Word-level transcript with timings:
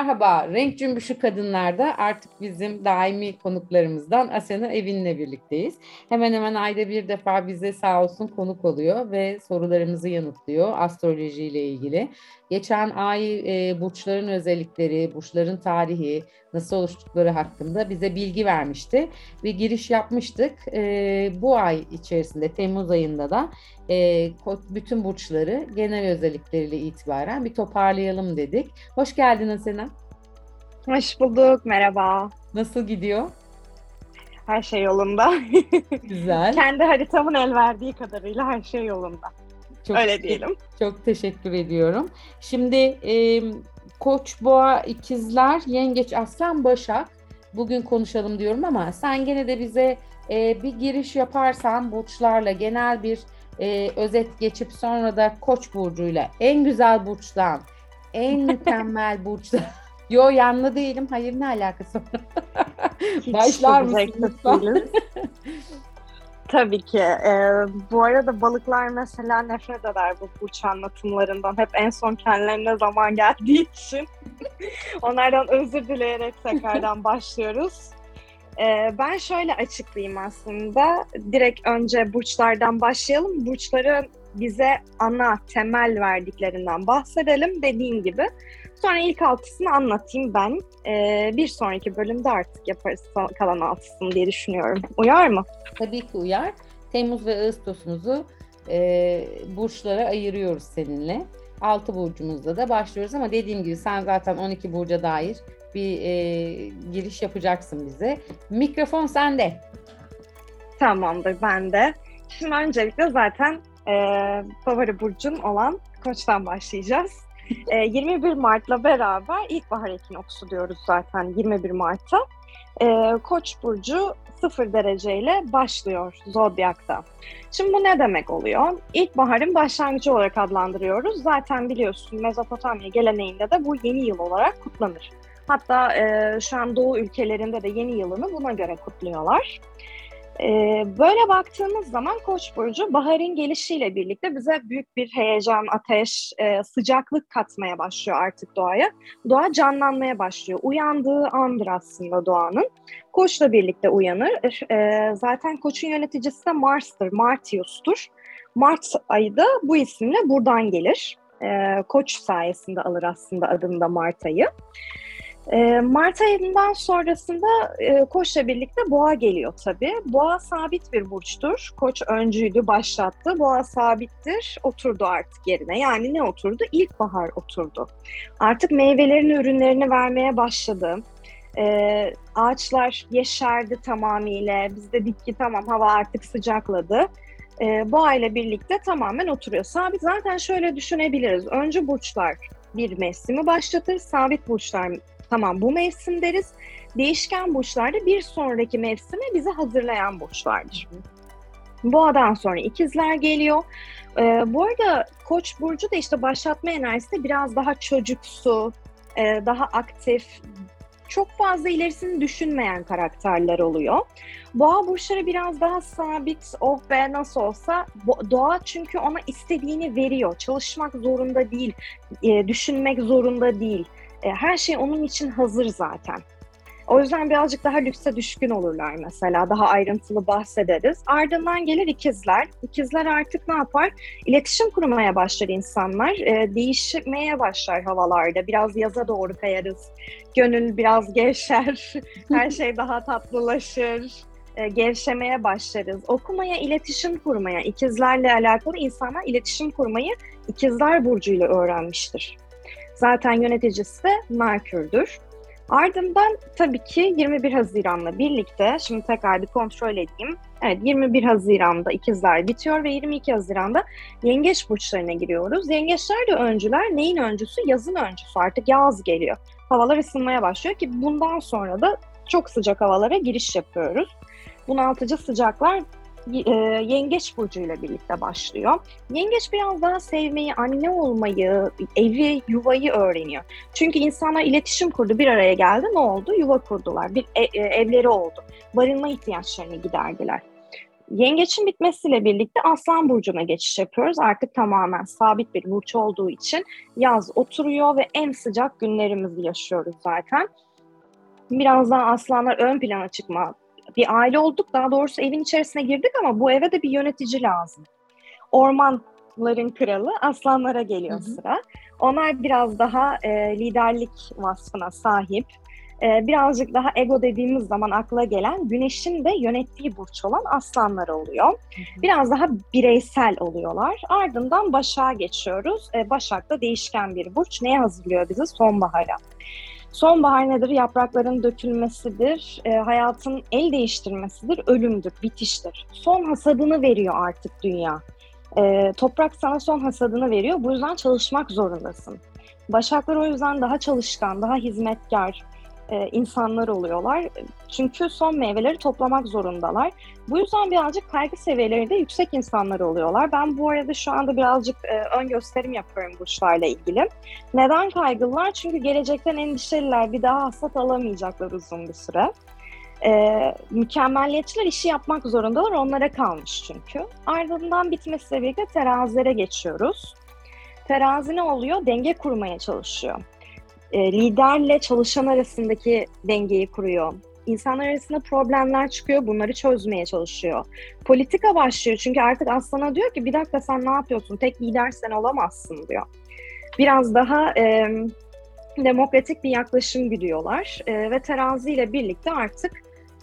Merhaba, 0.00 0.48
Renk 0.48 0.78
Cümbüşü 0.78 1.18
Kadınlar'da 1.18 1.98
artık 1.98 2.40
bizim 2.40 2.84
daimi 2.84 3.38
konuklarımızdan 3.38 4.28
Asena 4.28 4.66
Evin'le 4.66 5.18
birlikteyiz. 5.18 5.74
Hemen 6.08 6.32
hemen 6.32 6.54
ayda 6.54 6.88
bir 6.88 7.08
defa 7.08 7.48
bize 7.48 7.72
sağ 7.72 8.02
olsun 8.04 8.26
konuk 8.26 8.64
oluyor 8.64 9.10
ve 9.10 9.38
sorularımızı 9.48 10.08
yanıtlıyor 10.08 10.78
astrolojiyle 10.78 11.64
ilgili. 11.64 12.08
Geçen 12.50 12.90
ay 12.90 13.38
e, 13.38 13.80
burçların 13.80 14.28
özellikleri, 14.28 15.14
burçların 15.14 15.56
tarihi, 15.56 16.24
nasıl 16.54 16.76
oluştukları 16.76 17.30
hakkında 17.30 17.90
bize 17.90 18.14
bilgi 18.14 18.44
vermişti. 18.46 19.08
Bir 19.44 19.50
giriş 19.50 19.90
yapmıştık. 19.90 20.52
E, 20.72 21.32
bu 21.34 21.56
ay 21.56 21.84
içerisinde, 21.92 22.48
Temmuz 22.48 22.90
ayında 22.90 23.30
da 23.30 23.50
e, 23.90 24.30
bütün 24.70 25.04
burçları 25.04 25.66
genel 25.76 26.10
özellikleriyle 26.10 26.76
itibaren 26.76 27.44
bir 27.44 27.54
toparlayalım 27.54 28.36
dedik. 28.36 28.70
Hoş 28.94 29.14
geldin 29.14 29.48
Asena. 29.48 29.88
Hoş 30.86 31.20
bulduk, 31.20 31.66
merhaba. 31.66 32.30
Nasıl 32.54 32.86
gidiyor? 32.86 33.30
Her 34.46 34.62
şey 34.62 34.82
yolunda. 34.82 35.34
Güzel. 36.02 36.54
Kendi 36.54 36.84
haritamın 36.84 37.34
el 37.34 37.54
verdiği 37.54 37.92
kadarıyla 37.92 38.46
her 38.46 38.62
şey 38.62 38.84
yolunda. 38.84 39.28
Çok 39.86 39.96
Öyle 39.96 40.22
diyelim. 40.22 40.56
Çok 40.78 41.04
teşekkür 41.04 41.52
ediyorum. 41.52 42.10
Şimdi 42.40 42.76
e, 42.76 43.42
Koç, 44.00 44.42
Boğa, 44.42 44.80
İkizler, 44.80 45.62
Yengeç, 45.66 46.12
Aslan, 46.12 46.64
Başak. 46.64 47.08
Bugün 47.54 47.82
konuşalım 47.82 48.38
diyorum 48.38 48.64
ama 48.64 48.92
sen 48.92 49.24
gene 49.24 49.46
de 49.46 49.58
bize 49.58 49.98
e, 50.30 50.62
bir 50.62 50.78
giriş 50.78 51.16
yaparsan 51.16 51.92
burçlarla 51.92 52.52
genel 52.52 53.02
bir 53.02 53.18
e, 53.60 53.90
özet 53.96 54.38
geçip 54.40 54.72
sonra 54.72 55.16
da 55.16 55.36
Koç 55.40 55.74
burcuyla 55.74 56.30
en 56.40 56.64
güzel 56.64 57.06
burçtan, 57.06 57.60
en 58.12 58.40
mükemmel 58.46 59.24
burçtan. 59.24 59.60
Yo 60.10 60.28
yanlı 60.28 60.74
değilim. 60.74 61.06
Hayır 61.10 61.40
ne 61.40 61.46
alakası 61.46 61.98
var? 61.98 62.20
Başlar 63.32 63.82
mısın 63.82 64.38
Tabii 66.48 66.80
ki. 66.80 66.98
Ee, 66.98 67.66
bu 67.90 68.04
arada 68.04 68.40
balıklar 68.40 68.88
mesela 68.88 69.42
nefret 69.42 69.84
eder 69.84 70.14
bu 70.20 70.28
burç 70.40 70.64
anlatımlarından. 70.64 71.58
Hep 71.58 71.68
en 71.74 71.90
son 71.90 72.14
kendilerine 72.14 72.76
zaman 72.76 73.16
geldiği 73.16 73.70
için. 73.70 74.08
Onlardan 75.02 75.48
özür 75.48 75.88
dileyerek 75.88 76.34
tekrardan 76.42 77.04
başlıyoruz. 77.04 77.90
Ee, 78.60 78.94
ben 78.98 79.18
şöyle 79.18 79.54
açıklayayım 79.54 80.18
aslında. 80.18 81.04
Direkt 81.32 81.66
önce 81.66 82.12
burçlardan 82.12 82.80
başlayalım. 82.80 83.46
Burçları 83.46 84.08
bize 84.34 84.70
ana, 84.98 85.38
temel 85.54 86.00
verdiklerinden 86.00 86.86
bahsedelim 86.86 87.62
dediğim 87.62 88.02
gibi. 88.02 88.26
Sonra 88.82 88.98
ilk 88.98 89.22
altısını 89.22 89.70
anlatayım 89.70 90.34
ben. 90.34 90.60
Ee, 90.86 91.30
bir 91.36 91.48
sonraki 91.48 91.96
bölümde 91.96 92.30
artık 92.30 92.68
yaparız 92.68 93.00
kalan 93.38 93.60
altısını 93.60 94.12
diye 94.12 94.26
düşünüyorum. 94.26 94.82
Uyar 94.96 95.28
mı? 95.28 95.44
Tabii 95.78 96.00
ki 96.00 96.16
uyar. 96.16 96.52
Temmuz 96.92 97.26
ve 97.26 97.36
Ağustos'umuzu 97.36 98.24
e, 98.68 99.28
burçlara 99.56 100.06
ayırıyoruz 100.06 100.62
seninle. 100.62 101.22
Altı 101.60 101.94
burcumuzda 101.94 102.56
da 102.56 102.68
başlıyoruz 102.68 103.14
ama 103.14 103.32
dediğim 103.32 103.64
gibi 103.64 103.76
sen 103.76 104.00
zaten 104.00 104.36
12 104.36 104.72
burca 104.72 105.02
dair 105.02 105.36
bir 105.74 106.00
e, 106.02 106.12
giriş 106.92 107.22
yapacaksın 107.22 107.86
bize. 107.86 108.18
Mikrofon 108.50 109.06
sende. 109.06 109.60
Tamamdır 110.78 111.36
ben 111.42 111.72
de. 111.72 111.94
Şimdi 112.28 112.54
öncelikle 112.54 113.10
zaten 113.10 113.60
e, 113.88 113.94
favori 114.64 115.00
burcun 115.00 115.36
olan 115.36 115.80
Koç'tan 116.04 116.46
başlayacağız. 116.46 117.12
e, 117.68 117.76
21 117.76 118.32
Mart'la 118.32 118.84
beraber 118.84 119.46
ilkbahar 119.48 119.90
ekinoksu 119.90 120.50
diyoruz 120.50 120.78
zaten 120.86 121.32
21 121.36 121.70
Mart'ta. 121.70 122.18
E, 122.80 123.18
Koç 123.22 123.54
burcu 123.62 124.14
0 124.40 124.72
dereceyle 124.72 125.42
başlıyor 125.52 126.14
zodyakta. 126.26 127.02
Şimdi 127.50 127.72
bu 127.72 127.84
ne 127.84 127.98
demek 127.98 128.30
oluyor? 128.30 128.78
İlkbaharın 128.94 129.54
başlangıcı 129.54 130.12
olarak 130.12 130.38
adlandırıyoruz. 130.38 131.22
Zaten 131.22 131.68
biliyorsun 131.68 132.22
Mezopotamya 132.22 132.88
geleneğinde 132.88 133.50
de 133.50 133.64
bu 133.64 133.76
yeni 133.82 134.06
yıl 134.06 134.18
olarak 134.18 134.60
kutlanır. 134.64 135.10
Hatta 135.50 135.96
e, 135.96 136.40
şu 136.40 136.56
an 136.56 136.76
Doğu 136.76 136.98
ülkelerinde 136.98 137.62
de 137.62 137.68
yeni 137.68 137.98
yılını 137.98 138.32
buna 138.32 138.52
göre 138.52 138.76
kutluyorlar. 138.76 139.60
E, 140.40 140.46
böyle 140.98 141.28
baktığımız 141.28 141.86
zaman 141.86 142.18
Koç 142.26 142.52
burcu 142.56 142.92
baharın 142.92 143.36
gelişiyle 143.36 143.94
birlikte 143.94 144.36
bize 144.36 144.60
büyük 144.64 144.96
bir 144.96 145.08
heyecan, 145.08 145.66
ateş, 145.70 146.32
e, 146.38 146.64
sıcaklık 146.64 147.30
katmaya 147.30 147.78
başlıyor 147.78 148.22
artık 148.22 148.56
doğaya. 148.56 148.90
Doğa 149.28 149.52
canlanmaya 149.52 150.18
başlıyor. 150.18 150.60
Uyandığı 150.62 151.28
andır 151.28 151.66
aslında 151.66 152.26
doğanın. 152.26 152.70
Koç'la 153.12 153.52
birlikte 153.52 153.88
uyanır. 153.88 154.70
E, 154.72 155.10
zaten 155.14 155.56
Koç'un 155.56 155.88
yöneticisi 155.88 156.46
de 156.46 156.52
Mars'tır, 156.52 157.12
Martius'tur. 157.12 158.06
Mart 158.54 158.86
ayı 159.08 159.36
da 159.36 159.44
bu 159.62 159.76
isimle 159.76 160.18
buradan 160.24 160.70
gelir. 160.70 161.18
E, 161.42 161.82
Koç 161.88 162.12
sayesinde 162.12 162.82
alır 162.82 163.02
aslında 163.02 163.48
adını 163.48 163.80
da 163.80 163.88
Mart 163.88 164.26
ayı. 164.26 164.46
E, 165.50 165.80
Mart 165.80 166.20
ayından 166.20 166.72
sonrasında 166.72 167.46
e, 167.78 168.04
Koç'la 168.04 168.46
birlikte 168.46 168.82
Boğa 168.90 169.14
geliyor 169.14 169.52
tabii. 169.64 169.92
Boğa 170.04 170.38
sabit 170.38 170.92
bir 170.92 171.10
burçtur. 171.10 171.70
Koç 171.76 172.02
öncüydü, 172.08 172.66
başlattı. 172.66 173.38
Boğa 173.38 173.64
sabittir, 173.64 174.58
oturdu 174.62 175.04
artık 175.04 175.46
yerine. 175.46 175.78
Yani 175.78 176.14
ne 176.14 176.22
oturdu? 176.22 176.64
İlkbahar 176.72 177.30
oturdu. 177.36 177.88
Artık 178.40 178.70
meyvelerini, 178.70 179.32
ürünlerini 179.32 179.90
vermeye 179.90 180.36
başladı. 180.36 180.96
E, 181.58 182.14
ağaçlar 182.34 183.06
yeşerdi 183.10 183.76
tamamıyla. 183.82 184.68
Biz 184.76 184.92
dedik 184.92 185.24
ki 185.24 185.34
tamam 185.38 185.66
hava 185.66 185.92
artık 185.92 186.24
sıcakladı. 186.24 187.06
E, 187.60 187.92
boğa 187.92 188.14
ile 188.14 188.34
birlikte 188.34 188.78
tamamen 188.78 189.26
oturuyor. 189.26 189.64
Sabit 189.64 190.00
zaten 190.00 190.36
şöyle 190.36 190.76
düşünebiliriz. 190.76 191.46
Önce 191.46 191.86
burçlar 191.86 192.36
bir 192.74 192.98
mevsimi 192.98 193.46
başlatır. 193.46 193.98
Sabit 193.98 194.48
burçlar 194.48 194.90
Tamam 195.30 195.60
bu 195.60 195.72
mevsim 195.72 196.22
deriz. 196.22 196.52
Değişken 196.98 197.54
burçlarda 197.54 198.06
bir 198.06 198.22
sonraki 198.22 198.78
mevsime 198.78 199.22
bizi 199.34 199.50
hazırlayan 199.50 200.20
burçlardır. 200.20 200.88
Boğadan 201.84 202.34
sonra 202.34 202.60
ikizler 202.60 203.14
geliyor. 203.14 203.62
Ee, 204.18 204.42
bu 204.46 204.64
arada 204.64 205.06
Koç 205.30 205.60
burcu 205.60 205.90
da 205.90 205.96
işte 205.96 206.22
başlatma 206.22 206.70
enerjisi 206.70 207.12
de 207.12 207.24
biraz 207.24 207.56
daha 207.56 207.74
çocuksu, 207.74 208.72
e, 209.16 209.42
daha 209.46 209.64
aktif, 209.64 210.26
çok 211.08 211.28
fazla 211.28 211.68
ilerisini 211.68 212.20
düşünmeyen 212.20 212.82
karakterler 212.82 213.58
oluyor. 213.58 213.98
Boğa 214.54 214.86
burçları 214.86 215.26
biraz 215.26 215.60
daha 215.60 215.80
sabit, 215.80 216.54
oh 216.60 216.80
be 216.90 217.12
nasıl 217.12 217.40
olsa. 217.40 217.86
Doğa 218.30 218.58
çünkü 218.64 218.98
ona 218.98 219.18
istediğini 219.26 219.96
veriyor. 219.96 220.38
Çalışmak 220.38 220.92
zorunda 220.92 221.50
değil, 221.50 221.72
e, 222.22 222.48
düşünmek 222.48 223.00
zorunda 223.00 223.60
değil. 223.60 223.84
E, 224.22 224.30
her 224.30 224.56
şey 224.56 224.76
onun 224.76 225.02
için 225.02 225.30
hazır 225.30 225.66
zaten. 225.66 226.18
O 226.90 227.00
yüzden 227.00 227.30
birazcık 227.30 227.64
daha 227.64 227.78
lükse 227.78 228.16
düşkün 228.16 228.50
olurlar 228.50 228.94
mesela. 229.04 229.50
Daha 229.50 229.66
ayrıntılı 229.66 230.26
bahsederiz. 230.26 231.02
Ardından 231.06 231.66
gelir 231.66 231.86
ikizler. 231.86 232.48
İkizler 232.62 233.06
artık 233.06 233.48
ne 233.48 233.54
yapar? 233.54 233.90
İletişim 234.26 234.70
kurmaya 234.70 235.14
başlar 235.14 235.48
insanlar. 235.48 236.10
E, 236.10 236.54
değişmeye 236.54 237.38
başlar 237.38 237.82
havalarda. 237.82 238.46
Biraz 238.46 238.76
yaza 238.76 239.08
doğru 239.08 239.36
kayarız. 239.36 239.88
Gönül 240.36 240.76
biraz 240.76 241.12
gevşer. 241.12 241.94
Her 242.32 242.50
şey 242.50 242.76
daha 242.76 243.04
tatlılaşır. 243.04 244.12
E, 244.56 244.68
gevşemeye 244.68 245.44
başlarız. 245.44 246.00
Okumaya, 246.08 246.56
iletişim 246.56 247.18
kurmaya, 247.18 247.60
ikizlerle 247.60 248.32
alakalı 248.32 248.76
insanlar 248.76 249.22
iletişim 249.26 249.70
kurmayı 249.70 250.14
ikizler 250.48 251.04
burcuyla 251.04 251.48
öğrenmiştir. 251.48 252.36
Zaten 253.00 253.32
yöneticisi 253.32 254.08
Merkür'dür. 254.30 255.18
Ardından 255.68 256.38
tabii 256.56 256.84
ki 256.84 257.14
21 257.16 257.52
Haziran'la 257.52 258.18
birlikte, 258.18 258.76
şimdi 258.80 259.06
tekrar 259.06 259.42
bir 259.42 259.46
kontrol 259.46 259.90
edeyim. 259.90 260.36
Evet 260.62 260.78
21 260.82 261.22
Haziran'da 261.22 261.92
ikizler 261.92 262.48
bitiyor 262.48 262.84
ve 262.84 262.90
22 262.90 263.32
Haziran'da 263.32 263.84
yengeç 264.22 264.70
burçlarına 264.70 265.12
giriyoruz. 265.12 265.70
Yengeçler 265.70 266.26
de 266.28 266.34
öncüler. 266.34 266.96
Neyin 266.96 267.16
öncüsü? 267.16 267.60
Yazın 267.66 267.94
öncüsü. 267.94 268.38
Artık 268.38 268.68
yaz 268.68 269.02
geliyor. 269.02 269.36
Havalar 269.68 269.98
ısınmaya 269.98 270.42
başlıyor 270.42 270.76
ki 270.76 271.02
bundan 271.02 271.38
sonra 271.38 271.80
da 271.80 271.96
çok 272.28 272.50
sıcak 272.50 272.80
havalara 272.80 273.16
giriş 273.16 273.56
yapıyoruz. 273.56 274.16
Bunaltıcı 274.68 275.16
sıcaklar 275.16 275.82
e, 276.46 276.50
Yengeç 276.84 277.36
burcuyla 277.36 277.82
birlikte 277.82 278.20
başlıyor. 278.20 278.80
Yengeç 279.10 279.52
biraz 279.52 279.82
daha 279.82 280.00
sevmeyi, 280.00 280.54
anne 280.54 280.90
olmayı, 280.90 281.70
evi, 281.96 282.42
yuvayı 282.48 282.92
öğreniyor. 282.92 283.44
Çünkü 283.74 283.98
insanlar 283.98 284.42
iletişim 284.42 284.90
kurdu, 284.90 285.18
bir 285.18 285.26
araya 285.26 285.54
geldi. 285.54 285.86
Ne 285.92 285.98
oldu? 285.98 286.34
Yuva 286.34 286.58
kurdular. 286.58 287.14
Bir 287.14 287.24
e, 287.34 287.42
e, 287.42 287.60
evleri 287.60 288.08
oldu. 288.08 288.44
Barınma 288.74 289.08
ihtiyaçlarını 289.08 289.76
giderdiler. 289.76 290.40
yengeçin 291.10 291.66
bitmesiyle 291.66 292.24
birlikte 292.24 292.60
Aslan 292.62 293.08
Burcu'na 293.08 293.42
geçiş 293.42 293.78
yapıyoruz. 293.78 294.18
Artık 294.18 294.54
tamamen 294.54 295.04
sabit 295.04 295.54
bir 295.54 295.70
burç 295.70 295.94
olduğu 295.96 296.30
için 296.30 296.64
yaz 296.96 297.30
oturuyor 297.34 297.96
ve 297.96 298.08
en 298.14 298.32
sıcak 298.32 298.80
günlerimizi 298.80 299.42
yaşıyoruz 299.42 299.96
zaten. 300.00 300.48
Biraz 301.50 301.90
daha 301.90 302.06
aslanlar 302.06 302.58
ön 302.58 302.80
plana 302.80 303.08
çıkma. 303.08 303.54
Bir 303.96 304.18
aile 304.20 304.38
olduk, 304.38 304.72
daha 304.72 304.90
doğrusu 304.90 305.22
evin 305.22 305.42
içerisine 305.42 305.82
girdik 305.82 306.10
ama 306.24 306.40
bu 306.40 306.50
eve 306.52 306.72
de 306.72 306.82
bir 306.82 306.90
yönetici 306.90 307.42
lazım. 307.42 307.84
Ormanların 308.52 309.70
kralı 309.70 310.10
aslanlara 310.20 310.82
geliyor 310.82 311.20
Hı 311.20 311.24
hı. 311.24 311.30
sıra. 311.30 311.62
Onlar 312.00 312.42
biraz 312.42 312.78
daha 312.78 313.16
e, 313.22 313.58
liderlik 313.58 314.10
vasfına 314.36 314.90
sahip. 314.90 315.46
E, 316.02 316.26
birazcık 316.26 316.74
daha 316.74 316.88
ego 316.96 317.22
dediğimiz 317.22 317.66
zaman 317.66 317.90
akla 317.90 318.24
gelen 318.24 318.68
güneşin 318.68 319.24
de 319.24 319.30
yönettiği 319.38 319.96
burç 319.96 320.24
olan 320.24 320.42
aslanlar 320.44 321.08
oluyor. 321.08 321.58
Biraz 322.02 322.30
daha 322.30 322.48
bireysel 322.74 323.36
oluyorlar. 323.40 324.00
Ardından 324.08 324.72
Başak'a 324.72 325.12
geçiyoruz. 325.12 325.90
E, 325.94 326.10
Başak 326.10 326.50
da 326.50 326.60
değişken 326.60 327.14
bir 327.14 327.34
burç. 327.34 327.62
Neye 327.62 327.78
hazırlıyor 327.78 328.28
bizi? 328.28 328.46
Sonbahara. 328.46 329.16
Sonbahar 329.92 330.48
nedir? 330.48 330.68
Yaprakların 330.68 331.42
dökülmesidir, 331.42 332.60
e, 332.64 332.76
hayatın 332.76 333.42
el 333.52 333.72
değiştirmesidir, 333.72 334.60
ölümdür, 334.66 335.12
bitiştir. 335.22 335.86
Son 335.92 336.24
hasadını 336.24 336.82
veriyor 336.82 337.14
artık 337.18 337.52
dünya. 337.62 338.00
E, 338.58 338.92
toprak 338.96 339.36
sana 339.36 339.60
son 339.60 339.80
hasadını 339.80 340.30
veriyor. 340.30 340.56
Bu 340.60 340.72
yüzden 340.72 340.94
çalışmak 340.94 341.50
zorundasın. 341.50 342.18
Başaklar 342.68 343.16
o 343.16 343.26
yüzden 343.26 343.60
daha 343.60 343.78
çalışkan, 343.78 344.42
daha 344.42 344.56
hizmetkar 344.56 345.42
e, 345.90 346.08
insanlar 346.12 346.68
oluyorlar. 346.68 347.24
Çünkü 347.68 348.10
son 348.10 348.38
meyveleri 348.38 348.76
toplamak 348.76 349.26
zorundalar. 349.26 349.92
Bu 350.28 350.38
yüzden 350.38 350.70
birazcık 350.70 351.10
kaygı 351.10 351.36
seviyeleri 351.36 351.90
de 351.90 351.94
yüksek 351.94 352.28
insanlar 352.32 352.80
oluyorlar. 352.80 353.32
Ben 353.32 353.58
bu 353.58 353.70
arada 353.70 353.94
şu 353.94 354.12
anda 354.12 354.36
birazcık 354.36 354.76
e, 354.84 355.18
ön 355.18 355.28
gösterim 355.28 355.72
yapıyorum 355.72 356.12
burçlarla 356.20 356.66
ilgili. 356.66 357.08
Neden 357.54 357.90
kaygılılar? 357.90 358.50
Çünkü 358.52 358.76
gelecekten 358.76 359.36
endişeliler. 359.36 360.12
Bir 360.12 360.22
daha 360.22 360.42
hasat 360.42 360.76
alamayacaklar 360.76 361.50
uzun 361.52 361.88
bir 361.88 361.92
süre. 361.92 362.32
Ee, 363.04 363.54
mükemmelliyetçiler 363.70 364.66
işi 364.66 364.88
yapmak 364.88 365.26
zorundalar. 365.26 365.72
Onlara 365.72 366.12
kalmış 366.12 366.64
çünkü. 366.66 367.06
Ardından 367.26 367.90
bitmesiyle 367.90 368.42
birlikte 368.42 368.66
terazilere 368.66 369.32
geçiyoruz. 369.32 370.14
Terazi 370.88 371.36
ne 371.36 371.42
oluyor? 371.42 371.86
Denge 371.86 372.14
kurmaya 372.14 372.58
çalışıyor. 372.58 373.20
Ee, 373.92 374.12
liderle 374.12 374.78
çalışan 374.78 375.26
arasındaki 375.26 376.06
dengeyi 376.24 376.66
kuruyor. 376.66 377.14
İnsanlar 377.46 377.88
arasında 377.88 378.20
problemler 378.20 378.88
çıkıyor, 378.88 379.26
bunları 379.26 379.52
çözmeye 379.52 380.06
çalışıyor. 380.06 380.64
Politika 381.04 381.54
başlıyor 381.54 381.98
çünkü 381.98 382.20
artık 382.20 382.48
Aslan'a 382.48 382.94
diyor 382.94 383.14
ki 383.14 383.24
bir 383.24 383.32
dakika 383.32 383.60
sen 383.60 383.84
ne 383.84 383.90
yapıyorsun, 383.90 384.36
tek 384.36 384.62
lider 384.62 384.90
sen 384.90 385.10
olamazsın 385.10 385.88
diyor. 385.88 386.06
Biraz 386.78 387.14
daha 387.14 387.54
e, 387.56 387.88
demokratik 388.78 389.44
bir 389.44 389.50
yaklaşım 389.50 390.10
gidiyorlar 390.10 390.78
e, 390.86 391.10
ve 391.10 391.20
terazi 391.20 391.72
ile 391.72 391.92
birlikte 391.92 392.32
artık 392.32 392.72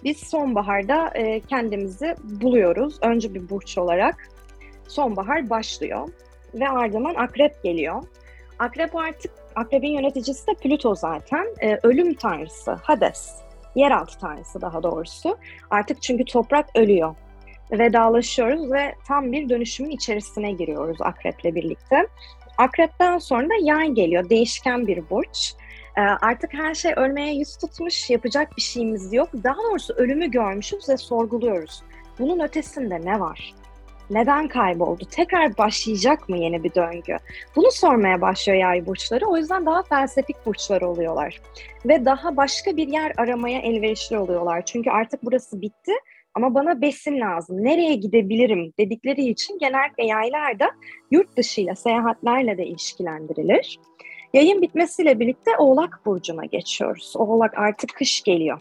biz 0.04 0.18
sonbaharda 0.18 1.12
e, 1.16 1.40
kendimizi 1.40 2.16
buluyoruz. 2.24 3.00
Önce 3.02 3.34
bir 3.34 3.50
burç 3.50 3.78
olarak 3.78 4.30
sonbahar 4.88 5.50
başlıyor 5.50 6.10
ve 6.54 6.70
ardından 6.70 7.16
akrep 7.16 7.64
geliyor. 7.64 8.04
Akrep 8.60 8.96
artık, 8.96 9.32
akrebin 9.58 9.92
yöneticisi 9.92 10.48
de 10.48 10.54
Plüto 10.54 10.96
zaten. 10.96 11.46
E, 11.62 11.80
ölüm 11.84 12.14
tanrısı, 12.14 12.72
Hades. 12.72 13.36
Yeraltı 13.76 14.20
tanrısı 14.20 14.62
daha 14.62 14.84
doğrusu. 14.84 15.38
Artık 15.70 16.02
çünkü 16.02 16.26
toprak 16.26 16.66
ölüyor. 16.76 17.16
Vedalaşıyoruz 17.72 18.72
ve 18.72 18.96
tam 19.08 19.32
bir 19.32 19.50
dönüşümün 19.50 19.90
içerisine 19.90 20.52
giriyoruz 20.52 21.02
akreple 21.02 21.56
birlikte. 21.56 22.08
Akrepten 22.58 23.18
sonra 23.18 23.50
da 23.50 23.54
yay 23.62 23.90
geliyor. 23.90 24.30
Değişken 24.30 24.88
bir 24.88 25.10
burç. 25.10 25.54
Ee, 25.98 26.02
artık 26.02 26.54
her 26.54 26.76
şey 26.76 26.94
ölmeye 26.96 27.36
yüz 27.36 27.58
tutmuş, 27.58 28.10
yapacak 28.10 28.58
bir 28.58 28.62
şeyimiz 28.62 29.14
yok. 29.14 29.30
Daha 29.44 29.64
doğrusu 29.64 29.94
ölümü 29.94 30.32
görmüşüz 30.32 30.90
ve 30.90 30.98
sorguluyoruz. 30.98 31.84
Bunun 32.20 32.40
ötesinde 32.40 33.02
ne 33.06 33.20
var? 33.20 33.54
Neden 34.10 34.48
kayboldu? 34.48 35.06
Tekrar 35.12 35.58
başlayacak 35.58 36.30
mı 36.30 36.38
yeni 36.38 36.64
bir 36.64 36.76
döngü? 36.76 37.18
Bunu 37.56 37.72
sormaya 37.72 38.22
başlıyor 38.22 38.60
yay 38.60 38.86
burçları. 38.86 39.26
O 39.26 39.38
yüzden 39.38 39.66
daha 39.66 39.84
felsefik 39.84 40.46
burçlar 40.46 40.82
oluyorlar. 40.82 41.42
Ve 41.86 42.06
daha 42.06 42.38
başka 42.38 42.78
bir 42.78 42.88
yer 42.88 43.14
aramaya 43.18 43.60
elverişli 43.60 44.18
oluyorlar. 44.18 44.66
Çünkü 44.66 44.90
artık 44.90 45.24
burası 45.24 45.62
bitti 45.62 45.92
ama 46.34 46.54
bana 46.54 46.82
besin 46.82 47.20
lazım. 47.20 47.64
Nereye 47.64 47.96
gidebilirim 47.96 48.74
dedikleri 48.80 49.30
için 49.30 49.60
genellikle 49.60 50.06
yaylar 50.06 50.60
da 50.60 50.70
yurt 51.12 51.38
dışıyla, 51.38 51.76
seyahatlerle 51.76 52.58
de 52.58 52.66
ilişkilendirilir. 52.66 53.80
Yayın 54.34 54.62
bitmesiyle 54.62 55.20
birlikte 55.20 55.52
Oğlak 55.58 56.02
Burcu'na 56.06 56.46
geçiyoruz. 56.46 57.14
Oğlak 57.16 57.58
artık 57.58 57.90
kış 57.96 58.24
geliyor. 58.24 58.60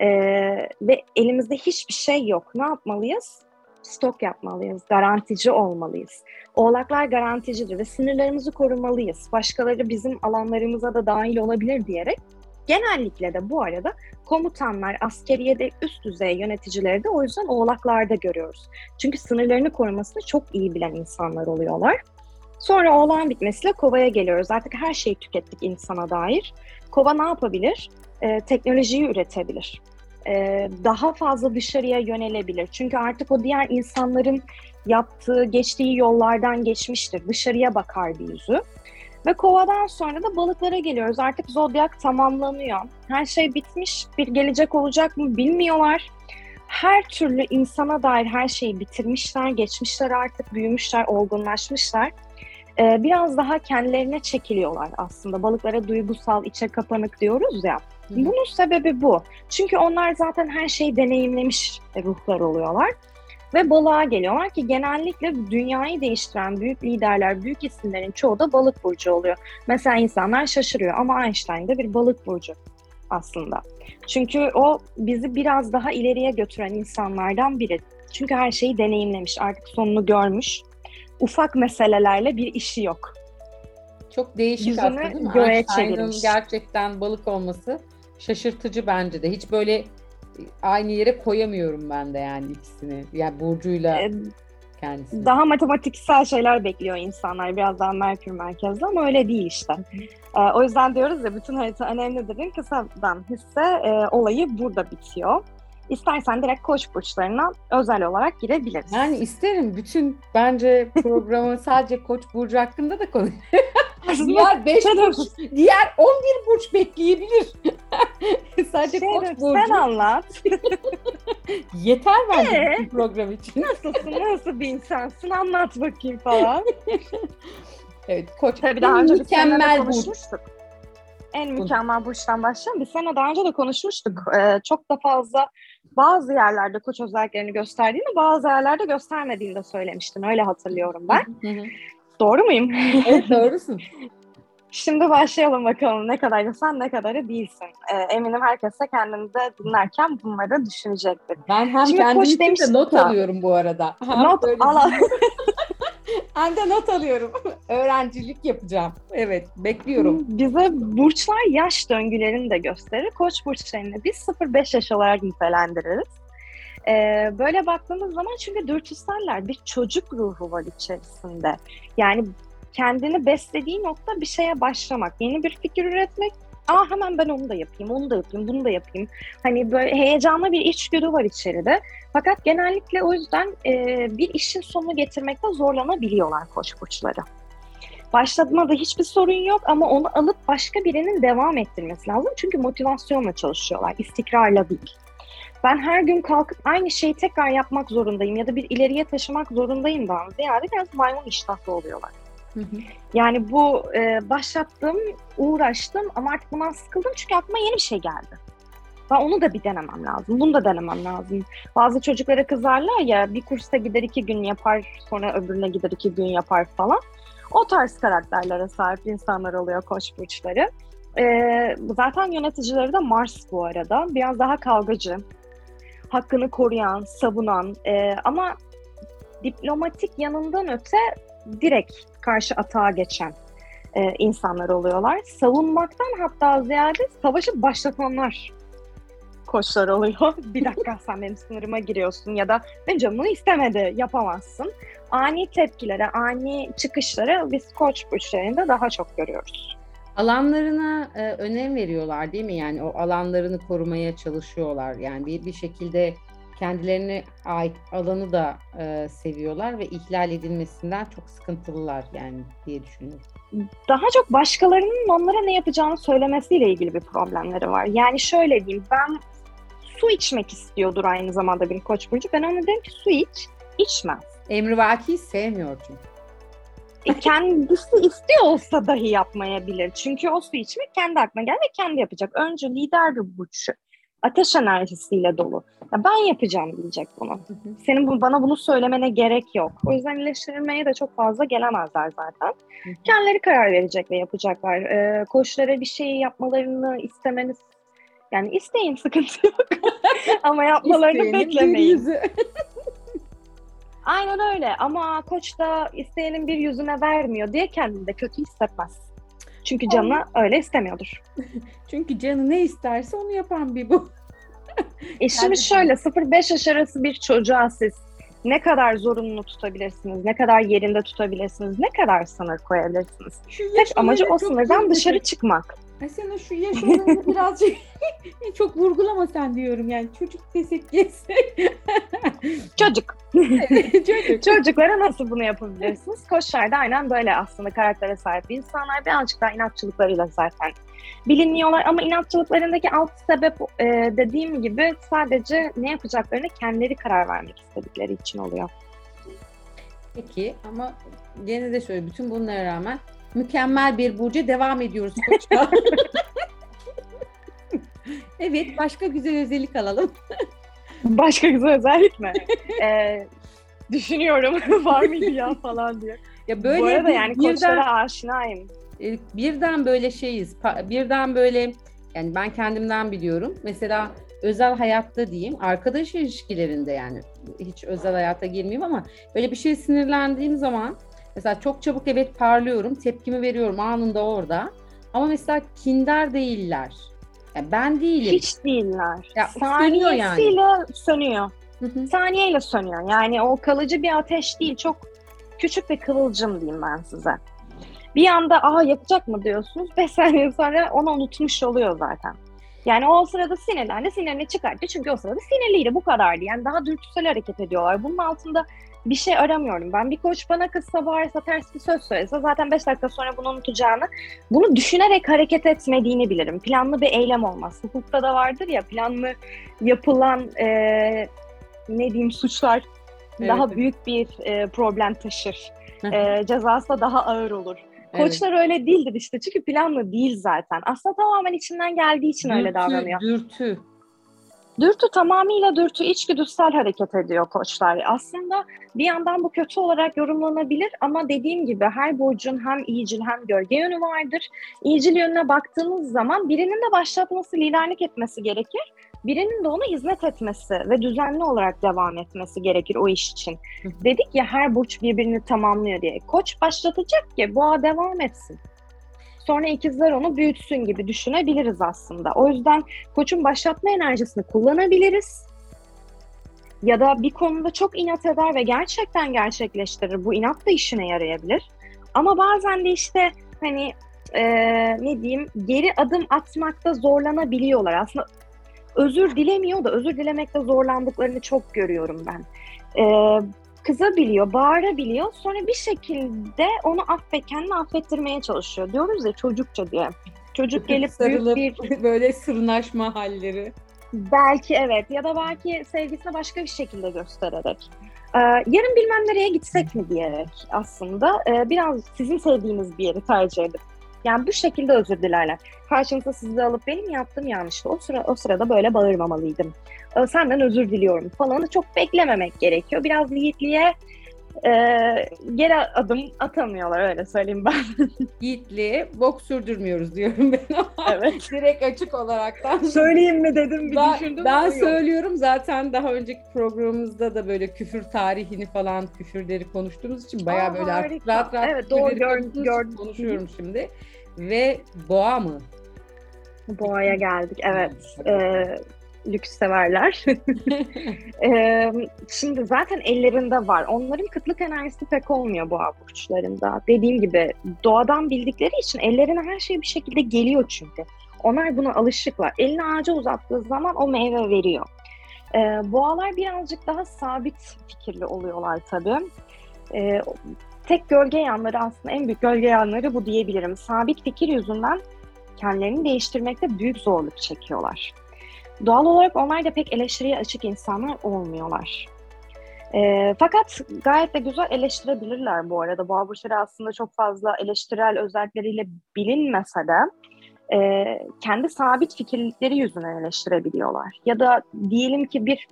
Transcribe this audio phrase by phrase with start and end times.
[0.00, 2.54] Ee, ve elimizde hiçbir şey yok.
[2.54, 3.42] Ne yapmalıyız?
[3.82, 6.24] Stok yapmalıyız, garantici olmalıyız.
[6.54, 9.28] Oğlaklar garanticidir ve sınırlarımızı korumalıyız.
[9.32, 12.18] Başkaları bizim alanlarımıza da dahil olabilir diyerek
[12.66, 13.92] genellikle de bu arada
[14.24, 18.68] komutanlar, askeriyede üst düzey yöneticileri de o yüzden oğlaklarda görüyoruz.
[18.98, 22.02] Çünkü sınırlarını korumasını çok iyi bilen insanlar oluyorlar.
[22.58, 24.50] Sonra oğlan bitmesiyle kovaya geliyoruz.
[24.50, 26.54] Artık her şeyi tükettik insana dair.
[26.90, 27.90] Kova ne yapabilir?
[28.22, 29.80] Ee, teknolojiyi üretebilir.
[30.26, 32.66] Ee, daha fazla dışarıya yönelebilir.
[32.66, 34.42] Çünkü artık o diğer insanların
[34.86, 37.22] yaptığı, geçtiği yollardan geçmiştir.
[37.28, 38.62] Dışarıya bakar bir yüzü.
[39.26, 41.18] Ve kovadan sonra da balıklara geliyoruz.
[41.18, 42.80] Artık zodyak tamamlanıyor.
[43.08, 44.06] Her şey bitmiş.
[44.18, 46.10] Bir gelecek olacak mı bilmiyorlar.
[46.66, 52.10] Her türlü insana dair her şeyi bitirmişler, geçmişler artık, büyümüşler, olgunlaşmışlar.
[52.78, 55.42] Ee, biraz daha kendilerine çekiliyorlar aslında.
[55.42, 57.78] Balıklara duygusal, içe kapanık diyoruz ya.
[58.10, 59.22] Bunun sebebi bu.
[59.48, 62.90] Çünkü onlar zaten her şeyi deneyimlemiş ruhlar oluyorlar.
[63.54, 69.12] Ve balığa geliyorlar ki genellikle dünyayı değiştiren büyük liderler, büyük isimlerin çoğu da balık burcu
[69.12, 69.36] oluyor.
[69.66, 72.52] Mesela insanlar şaşırıyor ama Einstein de bir balık burcu
[73.10, 73.62] aslında.
[74.06, 77.78] Çünkü o bizi biraz daha ileriye götüren insanlardan biri.
[78.12, 80.60] Çünkü her şeyi deneyimlemiş, artık sonunu görmüş.
[81.20, 83.14] Ufak meselelerle bir işi yok.
[84.14, 85.30] Çok değişik Yüzünü aslında değil mi?
[85.34, 86.22] göğe Einstein'ın çevirmiş.
[86.22, 87.80] gerçekten balık olması
[88.20, 89.30] şaşırtıcı bence de.
[89.30, 89.84] Hiç böyle
[90.62, 93.04] aynı yere koyamıyorum ben de yani ikisini.
[93.12, 94.10] Yani Burcu'yla Ee,
[94.80, 95.24] kendisini.
[95.26, 97.56] daha matematiksel şeyler bekliyor insanlar.
[97.56, 99.72] Biraz daha Merkür merkezli ama öyle değil işte.
[100.36, 105.42] Ee, o yüzden diyoruz ya bütün harita önemlidir'in kısadan hisse e, olayı burada bitiyor.
[105.90, 108.92] İstersen direkt koç burçlarına özel olarak girebiliriz.
[108.92, 113.30] Yani isterim bütün bence programı sadece Koç burcu hakkında da konuş.
[114.26, 115.16] diğer 5 Şey burç,
[115.56, 116.12] diğer 11
[116.46, 117.52] burç bekleyebilir.
[118.72, 120.24] sadece Şey Koç burcu sen anlat.
[121.74, 122.72] yeter bence Ee?
[122.72, 123.62] bütün program için.
[123.62, 126.64] Nasılsın, nasıl bir insansın anlat bakayım falan.
[128.08, 130.06] Evet Koç Tabii daha önce mükemmel burç.
[131.32, 132.80] En mükemmel burçtan başlayalım.
[132.80, 134.18] Biz seninle daha önce de konuşmuştuk.
[134.38, 135.46] Ee, çok da fazla
[135.96, 140.22] bazı yerlerde koç özelliklerini gösterdiğini, bazı yerlerde göstermediğini de söylemiştin.
[140.22, 141.24] Öyle hatırlıyorum ben.
[142.20, 142.70] Doğru muyum?
[143.06, 143.80] evet doğrusun.
[144.72, 147.66] Şimdi başlayalım bakalım ne kadarı sen ne kadarı değilsin.
[147.92, 151.38] Ee, eminim herkes de kendini de dinlerken bunları düşünecektir.
[151.48, 153.96] Ben hem Şimdi kendim için de not alıyorum bu arada.
[154.04, 154.90] Hem Not al
[156.36, 157.32] de not alıyorum.
[157.68, 158.92] Öğrencilik yapacağım.
[159.12, 160.24] Evet bekliyorum.
[160.28, 163.10] Bize burçlar yaş döngülerini de gösterir.
[163.10, 166.08] Koç burçlarını biz 0-5 yaş olarak nitelendiririz.
[166.88, 171.56] Ee, böyle baktığımız zaman çünkü dürtüseller bir çocuk ruhu var içerisinde.
[171.96, 172.24] Yani
[172.72, 176.32] kendini beslediği nokta bir şeye başlamak, yeni bir fikir üretmek.
[176.70, 179.08] Aa hemen ben onu da yapayım, onu da yapayım, bunu da yapayım.
[179.42, 181.80] Hani böyle heyecanlı bir içgüdü var içeride.
[182.12, 183.72] Fakat genellikle o yüzden e,
[184.18, 187.20] bir işin sonunu getirmekte zorlanabiliyorlar koç burçları.
[188.12, 192.32] Başladığında hiçbir sorun yok ama onu alıp başka birinin devam ettirmesi lazım.
[192.36, 194.96] Çünkü motivasyonla çalışıyorlar, istikrarla değil.
[195.64, 200.08] Ben her gün kalkıp aynı şeyi tekrar yapmak zorundayım ya da bir ileriye taşımak zorundayım
[200.08, 202.10] daha ziyade biraz maymun iştahlı oluyorlar.
[203.14, 204.96] Yani bu e, başlattım,
[205.38, 208.38] uğraştım ama artık bundan sıkıldım çünkü aklıma yeni bir şey geldi.
[209.10, 211.44] Ben onu da bir denemem lazım, bunu da denemem lazım.
[211.76, 216.24] Bazı çocuklara kızarlar ya bir kursa gider iki gün yapar, sonra öbürüne gider iki gün
[216.24, 217.00] yapar falan.
[217.52, 220.70] O tarz karakterlere sahip insanlar oluyor koç burçları.
[221.18, 224.06] E, zaten yöneticileri de Mars bu arada.
[224.10, 225.16] Biraz daha kavgacı,
[226.08, 228.56] hakkını koruyan, savunan e, ama
[229.44, 230.96] diplomatik yanından öte
[231.60, 233.32] direkt karşı atağa geçen
[233.94, 235.20] e, insanlar oluyorlar.
[235.40, 238.52] Savunmaktan hatta ziyade savaşı başlatanlar
[239.46, 240.34] koçlar oluyor.
[240.44, 244.72] bir dakika sen benim sınırıma giriyorsun ya da benim canım bunu istemedi yapamazsın.
[245.10, 249.76] Ani tepkilere, ani çıkışlara biz koç burçlarında daha çok görüyoruz.
[250.16, 252.54] Alanlarına e, önem veriyorlar değil mi?
[252.54, 254.94] Yani o alanlarını korumaya çalışıyorlar.
[254.94, 256.14] Yani bir, bir şekilde
[256.60, 263.26] kendilerine ait alanı da e, seviyorlar ve ihlal edilmesinden çok sıkıntılılar yani diye düşünüyorum.
[263.88, 267.86] daha çok başkalarının onlara ne yapacağını söylemesiyle ilgili bir problemleri var.
[267.86, 269.20] Yani şöyle diyeyim, ben
[269.98, 272.28] su içmek istiyordur aynı zamanda bir koç burcu.
[272.32, 273.48] Ben ona derim ki su iç,
[273.78, 274.24] içmez.
[274.48, 276.10] Emrivaki sevmiyor çünkü.
[277.06, 279.90] E, kendisi istiyor olsa dahi yapmayabilir.
[279.90, 282.30] Çünkü o su içmek kendi aklına gel ve kendi yapacak.
[282.34, 283.68] Önce lider bir burç.
[284.22, 285.64] Ateş enerjisiyle dolu.
[285.92, 287.40] Ya ben yapacağım diyecek bunu.
[287.86, 289.72] Senin bu, bana bunu söylemene gerek yok.
[289.86, 292.48] O yüzden iyileştirilmeye de çok fazla gelemezler zaten.
[292.84, 292.90] Hı.
[293.04, 294.80] Kendileri karar verecek ve yapacaklar.
[294.80, 297.56] Ee, koçlara bir şeyi yapmalarını istemeniz
[298.32, 299.54] yani isteyin sıkıntı yok.
[300.42, 302.08] Ama yapmalarını beklemeyin.
[304.04, 309.09] Aynen öyle ama koç da isteyenin bir yüzüne vermiyor diye kendini de kötü hissetmez.
[309.70, 311.22] Çünkü canı öyle istemiyordur.
[311.90, 314.10] Çünkü canı ne isterse onu yapan bir bu.
[315.20, 317.92] E şimdi şöyle 0-5 yaş arası bir çocuğa siz
[318.44, 323.34] ne kadar zorunlu tutabilirsiniz, ne kadar yerinde tutabilirsiniz, ne kadar sınır koyabilirsiniz.
[323.76, 325.74] Tek amacı o sınırdan dışarı çıkmak.
[326.02, 327.76] Ay sen o şu yaş olayını birazcık
[328.54, 331.54] çok vurgulama sen diyorum yani çocuk desek geçsek.
[332.76, 333.16] Çocuk.
[334.06, 334.42] çocuk.
[334.42, 336.28] Çocuklara nasıl bunu yapabilirsiniz?
[336.28, 339.04] Koçlar da aynen böyle aslında karaktere sahip insanlar.
[339.06, 340.72] Birazcık daha inatçılıklarıyla zaten
[341.28, 341.84] biliniyorlar.
[341.86, 348.38] Ama inatçılıklarındaki alt sebep e, dediğim gibi sadece ne yapacaklarını kendileri karar vermek istedikleri için
[348.38, 348.70] oluyor.
[350.14, 350.92] Peki ama
[351.44, 352.98] gene de şöyle bütün bunlara rağmen
[353.34, 355.68] mükemmel bir burca devam ediyoruz koçlar.
[358.40, 360.12] evet başka güzel özellik alalım.
[361.04, 362.32] Başka güzel özellik mi?
[362.82, 363.18] e,
[363.92, 366.16] düşünüyorum var mıydı ya falan diye.
[366.48, 368.68] Ya böyle Bu arada bir- yani birden, koçlara aşinayım.
[369.00, 370.56] e, birden böyle şeyiz.
[370.90, 371.72] Birden böyle
[372.14, 373.54] yani ben kendimden biliyorum.
[373.62, 374.10] Mesela
[374.42, 377.20] özel hayatta diyeyim, arkadaş ilişkilerinde yani
[377.60, 380.96] hiç özel hayata girmeyeyim ama böyle bir şey sinirlendiğim zaman
[381.36, 384.70] mesela çok çabuk evet parlıyorum, tepkimi veriyorum anında orada.
[385.14, 386.92] Ama mesela kinder değiller.
[387.54, 388.32] Yani ben değilim.
[388.32, 389.32] Hiç değiller.
[389.36, 390.28] Ya, sönüyor yani.
[390.30, 390.62] Saniyesiyle
[390.94, 391.50] sönüyor.
[391.78, 392.06] Hı hı.
[392.06, 393.10] saniyeyle sönüyor.
[393.10, 394.76] Yani o kalıcı bir ateş değil.
[394.76, 394.96] Çok
[395.58, 397.36] küçük bir kıvılcım diyeyim ben size.
[398.14, 399.90] Bir anda aha yapacak mı diyorsunuz.
[399.96, 402.34] 5 saniye sonra onu unutmuş oluyor zaten.
[402.84, 404.86] Yani o sırada sinirlendi, sinirini çıkarttı.
[404.86, 406.44] Çünkü o sırada sinirliydi, bu kadardı.
[406.44, 408.02] Yani daha dürtüsel hareket ediyorlar.
[408.02, 408.66] Bunun altında
[409.06, 409.92] bir şey aramıyorum.
[409.92, 413.48] Ben bir koç bana kızsa, bağırsa, ters bir söz söylese zaten 5 dakika sonra bunu
[413.48, 414.04] unutacağını,
[414.50, 416.58] bunu düşünerek hareket etmediğini bilirim.
[416.60, 417.78] Planlı bir eylem olmaz.
[417.82, 419.32] Hukukta da vardır ya planlı
[419.80, 421.28] yapılan eee,
[421.88, 422.82] ne diyeyim suçlar
[423.40, 425.72] Evet, daha büyük bir e, problem taşır.
[426.12, 427.76] E, cezası da daha ağır olur.
[428.12, 428.24] Evet.
[428.24, 430.80] Koçlar öyle değildir işte çünkü planlı değil zaten.
[430.86, 433.20] Aslında tamamen içinden geldiği için öyle Dürtü, davranıyor.
[433.20, 433.78] Dürtü.
[434.80, 438.02] Dürtü tamamıyla dürtü içgüdüsel hareket ediyor koçlar.
[438.06, 438.64] Aslında
[438.94, 443.76] bir yandan bu kötü olarak yorumlanabilir ama dediğim gibi her burcun hem iyicil hem gölge
[443.76, 444.48] yönü vardır.
[444.82, 448.92] İyicil yönüne baktığınız zaman birinin de başlatması, liderlik etmesi gerekir.
[449.24, 453.58] Birinin de ona hizmet etmesi ve düzenli olarak devam etmesi gerekir o iş için.
[453.84, 456.18] Dedik ya her burç birbirini tamamlıyor diye.
[456.26, 458.58] Koç başlatacak ki boğa devam etsin
[459.50, 462.32] sonra ikizler onu büyütsün gibi düşünebiliriz aslında.
[462.32, 462.84] O yüzden
[463.14, 465.46] koçun başlatma enerjisini kullanabiliriz.
[466.82, 470.24] Ya da bir konuda çok inat eder ve gerçekten gerçekleştirir.
[470.24, 471.62] Bu inat da işine yarayabilir.
[472.14, 473.92] Ama bazen de işte hani
[474.32, 474.42] e,
[475.04, 477.94] ne diyeyim geri adım atmakta zorlanabiliyorlar.
[477.94, 478.26] Aslında
[478.94, 482.44] özür dilemiyor da özür dilemekte zorlandıklarını çok görüyorum ben.
[483.02, 483.04] E,
[483.82, 485.32] kızabiliyor, bağırabiliyor.
[485.32, 488.92] Sonra bir şekilde onu affet, kendini affettirmeye çalışıyor.
[488.92, 490.08] Diyoruz ya çocukça diye.
[490.54, 493.72] Çocuk gelip Sarılıp büyük bir böyle sırnaşma halleri.
[494.12, 497.90] belki evet ya da belki sevgisini başka bir şekilde göstererek.
[498.34, 503.64] Ee, yarın bilmem nereye gitsek mi diyerek aslında e, biraz sizin sevdiğiniz bir yeri tercih
[503.64, 503.80] edip
[504.24, 505.58] yani bu şekilde özür dilerler.
[505.88, 507.88] Karşınıza sizi alıp benim yaptığım yanlıştı.
[507.88, 509.74] O sıra o sırada böyle bağırmamalıydım.
[510.16, 513.04] Ee, senden özür diliyorum falan çok beklememek gerekiyor.
[513.04, 513.94] Biraz yiğitliğe
[514.64, 514.70] e,
[515.54, 518.06] geri adım atamıyorlar öyle söyleyeyim ben.
[518.40, 521.34] Yiğitliğe bok sürdürmüyoruz diyorum ben ama evet.
[521.50, 522.78] direkt açık olaraktan.
[522.78, 524.44] Söyleyeyim mi dedim bir ben, düşündüm.
[524.44, 530.70] ben söylüyorum zaten daha önceki programımızda da böyle küfür tarihini falan küfürleri konuştuğumuz için bayağı
[530.70, 532.96] Aa, böyle artık rahat rahat Evet, doğru, küfürleri gör- konuştuğumuz için gördüm.
[532.96, 533.90] konuşuyorum şimdi.
[534.38, 535.58] Ve boğa mı?
[536.68, 538.16] Boğa'ya geldik evet.
[538.26, 538.80] Ee,
[539.26, 540.24] lüks severler.
[541.44, 541.92] Ee,
[542.28, 543.84] şimdi zaten ellerinde var.
[543.84, 546.80] Onların kıtlık enerjisi pek olmuyor boğa burçlarında.
[546.88, 547.52] Dediğim gibi
[547.84, 551.04] doğadan bildikleri için ellerine her şey bir şekilde geliyor çünkü.
[551.42, 552.52] Onlar buna alışıklar.
[552.58, 554.86] Elini ağaca uzattığı zaman o meyve veriyor.
[555.54, 555.58] Ee,
[555.92, 559.26] boğalar birazcık daha sabit fikirli oluyorlar tabii.
[559.94, 560.20] Ee,
[560.86, 563.76] tek gölge yanları aslında en büyük gölge yanları bu diyebilirim.
[563.76, 565.00] Sabit fikir yüzünden
[565.56, 568.12] kendilerini değiştirmekte büyük zorluk çekiyorlar.
[568.86, 572.06] Doğal olarak onlar da pek eleştiriye açık insanlar olmuyorlar.
[572.94, 576.08] Ee, fakat gayet de güzel eleştirebilirler bu arada.
[576.08, 580.10] Boğa burçları aslında çok fazla eleştirel özellikleriyle bilinmese de
[580.76, 580.78] e,
[581.40, 584.16] kendi sabit fikirleri yüzünden eleştirebiliyorlar.
[584.26, 585.66] Ya da diyelim ki bir